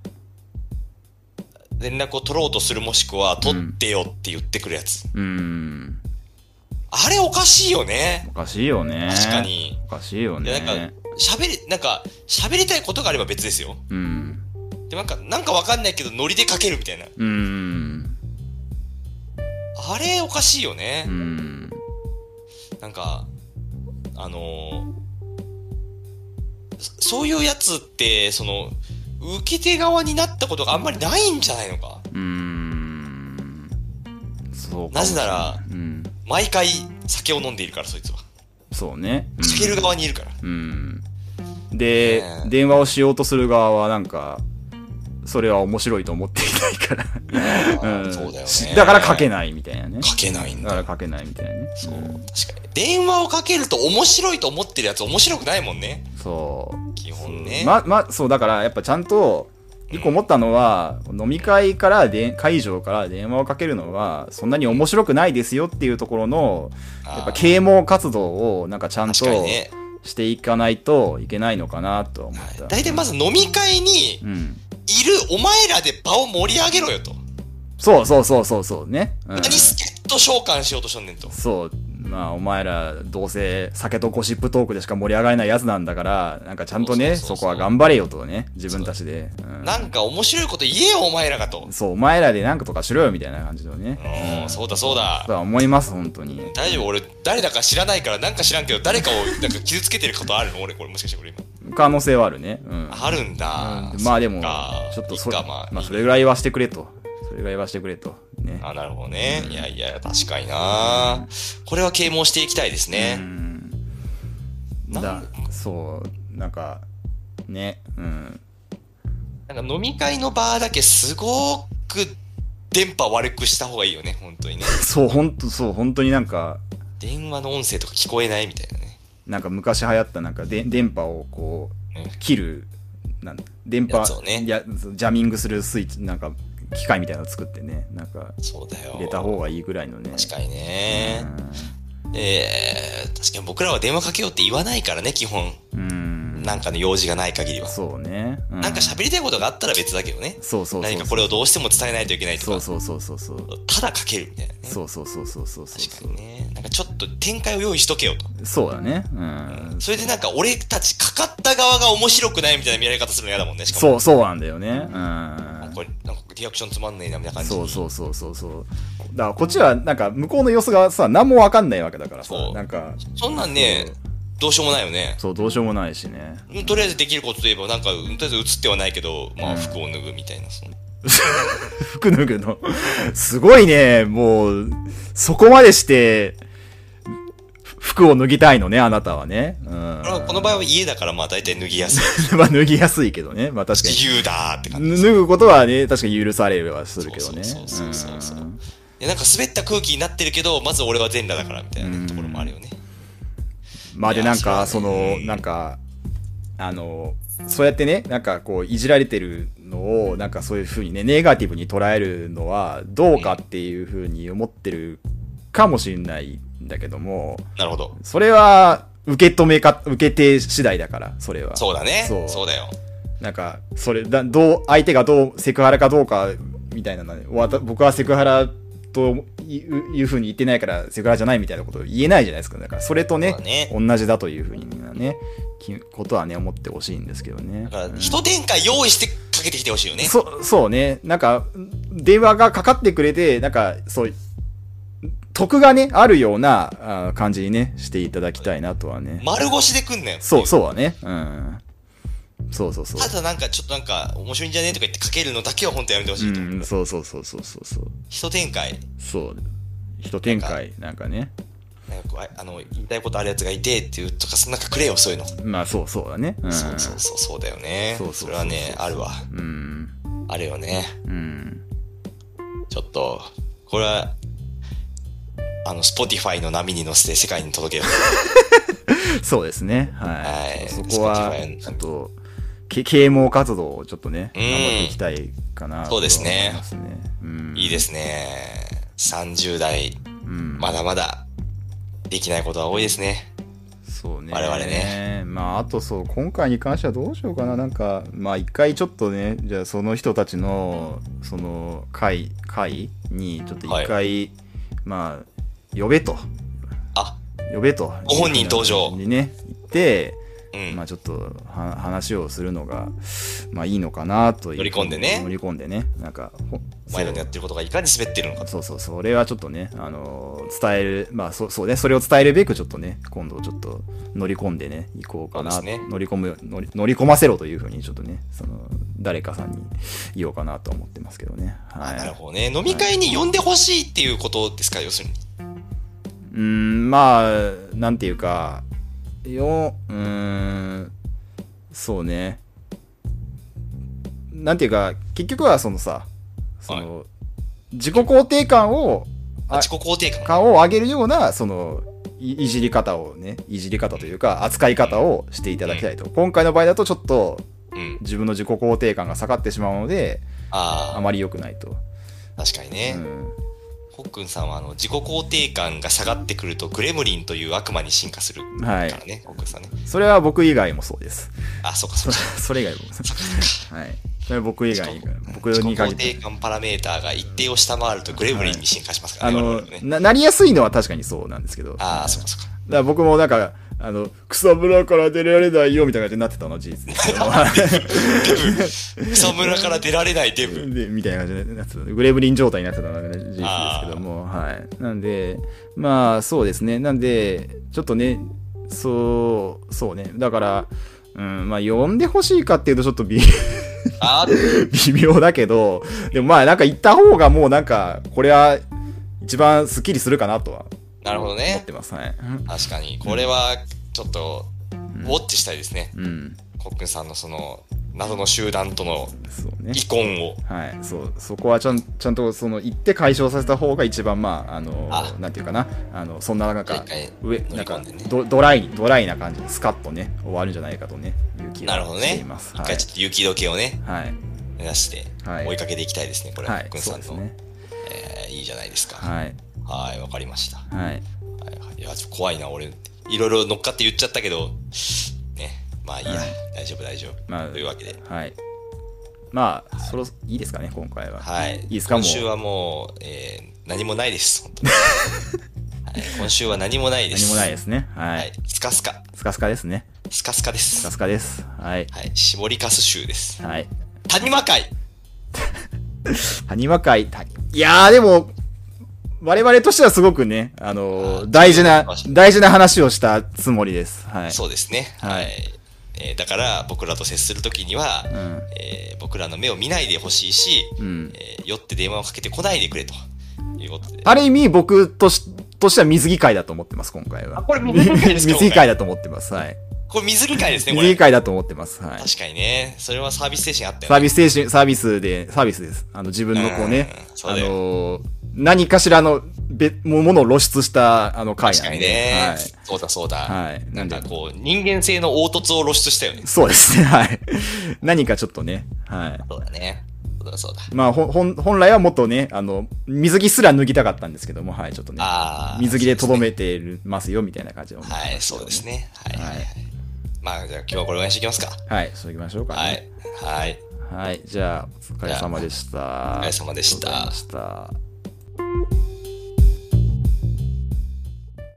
[1.78, 5.04] 連絡を取ろうとするもしくは、取ってよって言ってくるやつ。
[5.14, 6.00] うん。
[6.90, 8.32] あれおかしいよねお。
[8.32, 9.14] かしいよね。
[9.14, 9.42] 確か。
[9.42, 9.78] に。
[9.88, 13.76] おかしいよいや、なんねか。、喋り、なんか、喋りたいことがあれば別ですよ。
[13.90, 14.40] うん。
[14.88, 17.08] で、なんか、なんかわかんないけど、ノリでかけるみたいな。
[17.18, 18.18] うん。
[19.92, 21.12] あれおかしいよねう。
[21.12, 21.70] ん。
[22.80, 23.28] なんか、
[24.16, 25.09] あのー
[26.80, 28.72] そそういうやつって、その、
[29.42, 32.00] 受け手側になったことがあんまりないんじゃないのか？
[32.14, 33.70] うん。
[34.54, 36.04] そうなぜならうん。
[36.26, 36.68] 毎回
[37.06, 38.20] 酒を飲んでいるから、そいつは。
[38.72, 39.28] そうね。
[39.38, 40.32] うんかける側にいるから。
[40.42, 41.04] うん。
[41.72, 44.40] で、電話をしようとする側はなんか、
[45.30, 48.08] それは面白いと思っていないから。
[48.08, 50.00] んそうだよねしだからかけないみたいなね。
[50.02, 51.68] かけないんだだからかけないみたいなね。
[51.76, 52.02] そううん。
[52.02, 52.70] 確かに。
[52.74, 56.04] 電話をかけると面白いと思ってるやつ面白くないもんね。
[56.18, 56.96] そう。
[56.96, 57.64] 基本ね。
[57.64, 59.52] ま、ま、そう、だからやっぱちゃんと、
[59.92, 66.72] 一個思ったのは、飲み会からで、会場から電話をかけるのは、そんなに面白くないですよっていうところの、
[67.06, 69.46] やっぱ啓蒙活動をなんかちゃんと。
[70.02, 72.68] していかないといけないのかなとは思った。
[72.68, 74.58] 大体まず飲み会にうん。
[74.90, 77.14] いるお前らで場を盛り上げろよと。
[77.78, 79.16] そうそうそうそうそうね。
[79.28, 81.30] うん何助っ人召喚しようとしとんねんと。
[81.32, 81.72] そう。
[82.00, 89.30] まあ、お前ら、どうせ酒とゴシップトークでしか盛り上がれないやつなんだから、なんかちゃんとね、そうそうそうそうそこは頑張れよとね、自分たちで。
[89.44, 91.68] うんなんか面白いこと言えよ、お前らがと。
[91.72, 94.00] そう、お前らでなんかとかしろよみたいな感じのね。
[94.44, 95.34] うん、そうだそうだと。
[95.34, 96.42] は思います、本当に。
[96.56, 100.62] 大丈夫俺、誰だか知らないから、なんか知らんけど、誰かをなんか傷つけてることあるの？
[100.62, 101.34] 俺、これもしかしてこれ
[101.66, 101.76] 今。
[101.76, 102.62] 可能性はあるね。
[102.66, 102.90] うん。
[102.90, 103.92] あるんだ。
[103.94, 106.88] うんまあでもちょっとそまあ、それぐらいはしてくれと。
[107.40, 108.18] それぐらいはしてくれと。
[108.42, 108.60] ね。
[108.62, 109.44] あ、なるほどね。
[109.50, 111.26] いやいや、確かにな。
[111.66, 113.16] これは啓蒙していきたいですうね。
[113.16, 113.72] ん。
[114.90, 116.82] なだ、そう、なんか、
[117.48, 118.40] ね、うん。
[119.48, 122.06] なんか飲み会の場だけすごく
[122.72, 124.64] 電波悪くした方がいいよね、本当にね。
[124.84, 126.58] そう、本当そう、本当になんか、
[127.00, 129.00] 電話の音声とか聞こえないみたいなね。
[129.26, 132.68] なんか昔流行ったなんかで電波をこううん切る
[133.22, 136.32] なん電波ねやジャミングするスイッチなんか
[136.76, 138.94] 機械みたいなの作ってねなんかそうだよ。
[138.94, 141.26] 入れた方がいいぐらいのね確かにね。
[142.14, 145.46] うえー、確かに僕らは電話かけようって言わないからね、基本。
[145.46, 146.10] んうん
[146.44, 147.68] なんかの用事がない限りは。
[147.68, 150.38] そうね、うなんか喋りたいことがあったら別だけどね。
[150.42, 152.60] そうそう何かこれをどうしても伝えないといけないとか。
[152.62, 154.60] そうそうそうそうそうただかけるみたいなね。
[154.64, 156.50] そうそうそうそうそうそう確かにね。
[156.54, 158.46] なんかちょっと展開を用意しとけよと。
[158.46, 163.66] そうだねうんそれでなんか俺たちかかった側が面白くないみたいな見られ方するの嫌だもんね。
[163.66, 164.00] しかも。
[164.00, 167.70] そうそうなんだよねうんこれ、なんかリアクションつまんねえなみたいな感じに。
[167.70, 168.66] そうそうそうそうそう
[169.14, 173.86] だからこっちはなんか向こうの様子がさ何もわかんないわけだからさそうなんかそんなんね、
[174.40, 175.16] どうしようもないよね。
[175.18, 180.50] そうどうしようもないしねうんとりあえずできることといえば、なんか、とりあえず映ってはないけど、まあ、服を脱ぐみたいな。
[180.50, 180.72] その
[181.94, 182.58] 服脱ぐの。
[183.14, 184.70] すごいね、もう、
[185.14, 186.36] そこまでして、
[187.80, 189.58] 服を脱ぎたいのね、あなたはね。
[189.66, 190.04] うん。
[190.28, 192.36] この場合は家だから、まあ、大体脱ぎやすい。
[192.38, 193.52] まあ脱ぎやすいけどね。
[193.52, 194.92] まあ確か自由だーって感じ。
[194.92, 194.98] に。
[194.98, 197.44] 脱ぐことはね、確かに許されるはするけどね。
[197.44, 198.60] そうそうそうそうそううん
[199.08, 202.70] なんか滑った空気になってるけど、まず俺は全裸だから、みたいなね、ところもあるよね。
[203.96, 205.80] まあでなんか、その、なんか、
[206.58, 207.14] あの、
[207.48, 215.00] そうやってね、なんかこう、いじられてるのを、なんかそういうふうにね、ネガティブに捉えるのは、どうかっていうふうに思ってる
[215.54, 217.98] かもしれないんだけども、なるほど。
[218.04, 221.56] それは、受け止めか、受け手次第だから、それは。
[221.56, 222.06] そうだね。
[222.08, 222.70] そそううだよ。
[223.22, 226.30] なんか、それ、だ、どう、相手がどう、セクハラかどうか、
[226.74, 228.50] みたいなのね、わた僕はセクハラ
[228.94, 232.58] というふうに言ってないから、セクハラじゃないみたいなことを言えないじゃないですか。
[232.60, 234.68] だから、それとね、ね同じだというふうに
[235.00, 235.16] ね、
[235.60, 237.64] きことはね、思ってほしいんですけどね。
[237.64, 240.04] だからう、ん一展開用意してかけてきてほしいよね。
[240.04, 241.00] そ、そうね。
[241.04, 241.46] なんか、
[241.92, 244.14] 電話がかかってくれて、なんか、そう、
[245.34, 246.72] 得がね、あるような
[247.10, 249.22] あ感じにね、していただきたいなとはね。
[249.24, 250.18] 丸腰で来んなよ。
[250.20, 250.96] そう、そうはね。
[251.02, 251.58] うん。
[252.52, 253.08] そうそうそうた。
[253.08, 256.40] だなんか、ちょっとなんか、面白いんじゃねとか言ってかけるのだけは本当やめてほしいと。
[256.40, 257.92] うん、そうそうそうそうそうそう。
[258.10, 258.80] 一展開。
[258.98, 259.38] そう。
[260.00, 261.32] 一展開、なんかね。
[261.90, 265.26] なんかこうああの、言いたいことあるやつがいてっていうとか、なんかくれよ、そういうの。
[265.46, 266.36] まあ、そうそうだね。
[266.42, 266.52] うん。
[266.52, 267.96] そうそうそう、そうだよね。
[267.98, 269.12] そうそうそれはね、あるわ。
[269.32, 269.90] うん。
[270.28, 270.86] あるよね。
[271.06, 271.62] うん。
[272.70, 273.22] ちょっと、
[273.66, 274.16] これは、
[275.70, 277.86] あの、 Spotify の波に乗せて世界に届けよう。
[279.24, 279.92] そうですね。
[279.94, 280.08] は。
[280.08, 280.24] は
[280.60, 282.12] いいそこはちょっと、
[282.68, 286.60] け啓蒙活動をちょっとね、うん頑張っていきたいかなとそうですね。
[287.22, 287.54] うん。
[287.56, 288.66] いいですね。
[288.98, 289.96] 30代、
[290.26, 290.58] うん。
[290.58, 291.28] まだまだ、
[292.10, 293.32] できないことは多いですね。
[293.88, 294.34] そうね。
[294.34, 295.24] 我々ね。
[295.28, 297.56] まあ、あとそう、今回に関してはどうしようかな。
[297.56, 304.32] なんか、まあ、一回ちょっとね、じゃあその人たちの、その、会、会に、ちょっと一回、
[304.84, 305.29] まあ、
[305.76, 306.18] 呼べと。
[306.96, 307.16] あ、
[307.54, 307.94] 呼べと。
[308.06, 310.16] ご本人登場にね、行って、
[310.54, 310.76] うん。
[310.76, 312.90] まあちょっとは話をするのが、
[313.52, 314.58] まあいいのかなという。
[314.58, 315.86] 乗り込んでね乗り込んでね。
[316.00, 316.60] なんか、ほ
[316.90, 318.48] お前らのやってることがいかに滑ってるのかと。
[318.48, 323.82] そうそうそれはちょっとね、あのー伝える、まあそそうね、それを伝えるべくちょっとね、今度ちょっと
[324.16, 328.60] 乗り込んでね、行こうかな、ね乗り込む乗り、乗り込ませろというふうにちょっとね、その、
[329.00, 329.58] 誰かさんに
[330.16, 331.56] 言おうかなと思ってますけどね。
[331.70, 331.98] はい。
[331.98, 332.52] なるほどね。
[332.54, 335.14] 飲み会に呼んでほしいっていうことですか、要するに。
[336.40, 337.32] うーん、まあ、
[337.76, 338.64] なんていうか、
[339.26, 340.92] よ、うーん、
[341.74, 342.40] そうね。
[344.32, 346.06] なんていうか、結局はそのさ、
[346.62, 347.06] その、
[347.74, 349.06] 自己肯定感を、
[349.50, 350.24] あ自己肯定感。
[350.24, 351.82] 感を上げるような、その、
[352.20, 356.10] いいじり方をね、いじり方というか、扱い方をしていただきたいと。
[356.10, 357.42] 今回の場合だとちょっと
[357.74, 357.98] うん。
[358.00, 360.22] 自分の自己肯定感が下がってしまうので、
[360.52, 361.76] ああまり良くないと。
[362.38, 362.94] あ、確かにね。
[362.96, 363.49] うん
[364.00, 368.90] コックンさんはあの自己肯定感が下がってくるとグレムリンという悪魔に進化するからはい。
[369.06, 369.70] ね、コックンさんね。
[369.86, 371.30] それは僕以外もそうです。
[371.64, 372.18] あ、そうかそうか。
[372.40, 372.80] それ以外も。
[373.78, 373.98] はい。
[374.24, 375.02] それは僕以外に、
[375.34, 376.04] 僕自己に限って。
[376.06, 379.38] 肯定感パラメーターが一定を下回るとグレムリンに進化しますからあね。
[379.38, 381.76] 我の々もね、な、なりやすいのは確かにそうなんですけど。
[381.80, 382.46] ああ、はいそうかそうか。
[382.46, 383.52] だから僕もなんか、
[383.82, 387.32] あの、草むらから出られないよみたいな感じになってたのは事実ですけども。
[389.14, 390.68] 草むらから出られないデブ。
[390.76, 391.80] で、みたいな感じになってた。
[391.80, 393.40] グレブリン状態になってたのが事実です
[393.86, 394.84] けども、はい。
[394.84, 395.40] なんで、
[395.78, 396.80] まあ、そうですね。
[396.80, 398.20] なんで、ちょっとね、
[398.68, 400.12] そう、そうね。
[400.18, 400.66] だから、
[401.16, 403.22] うん、まあ、呼んでほしいかっていうとちょっと微
[404.02, 404.26] あ
[404.86, 408.58] 微妙だけど、でもまあ、なんか言った方がもうなんか、これは
[409.24, 410.66] 一番スッキリするかなとは
[411.10, 411.64] なるほど思っね。
[411.66, 411.94] てます。
[411.94, 412.16] はい。
[412.48, 413.00] 確かに。
[413.00, 413.58] これは
[413.94, 415.92] ちょっと、ウォッチしたいですね。
[415.96, 416.38] うん。
[416.58, 419.10] コックンさんのその、謎の集団との。
[419.74, 420.36] 遺恨を。
[420.48, 432.54] はい、そう、そこはちゃんちゃんと、その、言って解消させた方が一番、まあ、あの、あなんていうかな、あの、そんな、なんか一回、上、乗りなんかド、ドライ、ドライな感じで、スカッとね、終わるんじゃないかとね、いう気がなるほどねしています。。
[432.56, 434.02] 一回ちょっと雪解けをね、はい。
[434.04, 434.14] はい。
[434.58, 436.56] 目指してはい追いかけていきたいですね、これは。
[436.56, 437.36] はいコックンさんですね。
[437.92, 438.98] えーいいじゃないですか。
[438.98, 439.34] はい。
[439.70, 440.58] はい、わかりました。
[440.58, 440.76] はい。
[440.76, 441.02] はいはい
[441.80, 442.66] いや、ちょっと怖いな、俺。
[443.10, 444.50] いろいろ乗っかって言っちゃったけど、
[445.36, 445.66] ね。
[445.86, 446.14] まあいいや。
[446.14, 447.14] はい大丈夫、大丈夫。
[447.28, 447.96] まあというわけで。
[448.08, 448.34] はい。
[449.32, 451.22] まあ、そろ、いいですかね、今回は。
[451.22, 451.60] はい。
[451.62, 454.70] いいですか今週はもう、えー何もないです、本当に。
[455.86, 457.26] はい、今週は何もないです。
[457.26, 457.88] 何もないですね。
[457.96, 458.32] ははいい。。
[458.48, 459.04] スカスカ。
[459.14, 459.86] スカスカですね。
[460.10, 460.78] スカスカです。
[460.78, 461.46] スカスカです。
[461.60, 461.86] はい。
[461.92, 462.12] はい。
[462.16, 463.44] 絞りかす州です。
[463.44, 463.68] はい。
[464.08, 464.72] 谷間会
[466.50, 468.32] 谷間会、谷いやーでも、
[469.22, 474.08] 我々としてはすごくね、あのー大事な大事な話をしたつもりです。
[474.08, 474.32] はい。
[474.32, 474.88] そうですね。
[475.00, 475.54] はいはい。
[476.02, 481.12] えーだから、僕らと接するときには、んえー僕らの目を見ないでほしいし、うん。
[481.16, 482.94] えー酔って電話をかけてこないでくれと
[483.58, 484.02] いうことで。
[484.06, 485.24] ある意味、僕とし、
[485.60, 487.44] としては水着会だと思ってます、今回は。
[487.44, 488.34] これ水着会ですか？
[488.34, 489.34] 水着会だと思ってます。
[489.34, 489.58] はい。
[489.90, 490.84] これ水着会ですね、これ。
[490.84, 491.82] 水着会だと思ってます。
[491.84, 492.00] はい。
[492.02, 492.76] 確かにね。
[492.78, 493.88] それはサービス精神あったよね。
[493.88, 495.86] サービス精神、サービスで、サービスです。
[495.92, 498.02] あの、自分のこうねうん、そうあだよのー
[498.34, 501.88] 何かしらの、べ、ものを露出した、あの、会確かになんで。
[501.88, 502.38] ね、はい。
[502.64, 503.18] そうだそうだ。
[503.18, 506.24] はいななんかこう、人間性の凹凸を露出したよね。
[506.26, 507.20] そうですね、はい。
[507.82, 509.20] 何かちょっとね、はい。
[509.30, 509.84] そうだね。
[510.22, 510.62] そうだそうだ。
[510.74, 515.62] まあ、ほん、ほん本来はもっとね、あの、水着すら脱ぎたかったんですけども、はい、ちょっとね、ああ。
[515.62, 517.96] 水着でとどめてるますよ、みたいな感じの、すね。
[517.96, 518.90] はい、そうですね。
[518.94, 519.18] はい。
[519.18, 519.46] はいはい
[520.22, 521.48] まあ、じゃあ今日はこれお願いしていきますか。
[521.74, 522.90] はい、そういきましょうかはね。
[523.22, 523.26] い。
[523.26, 523.60] はい。
[523.92, 524.22] はい。
[524.26, 525.80] じゃあ、お疲れ様でした。
[526.20, 527.89] お疲れ様でした。
[528.40, 528.89] Thank you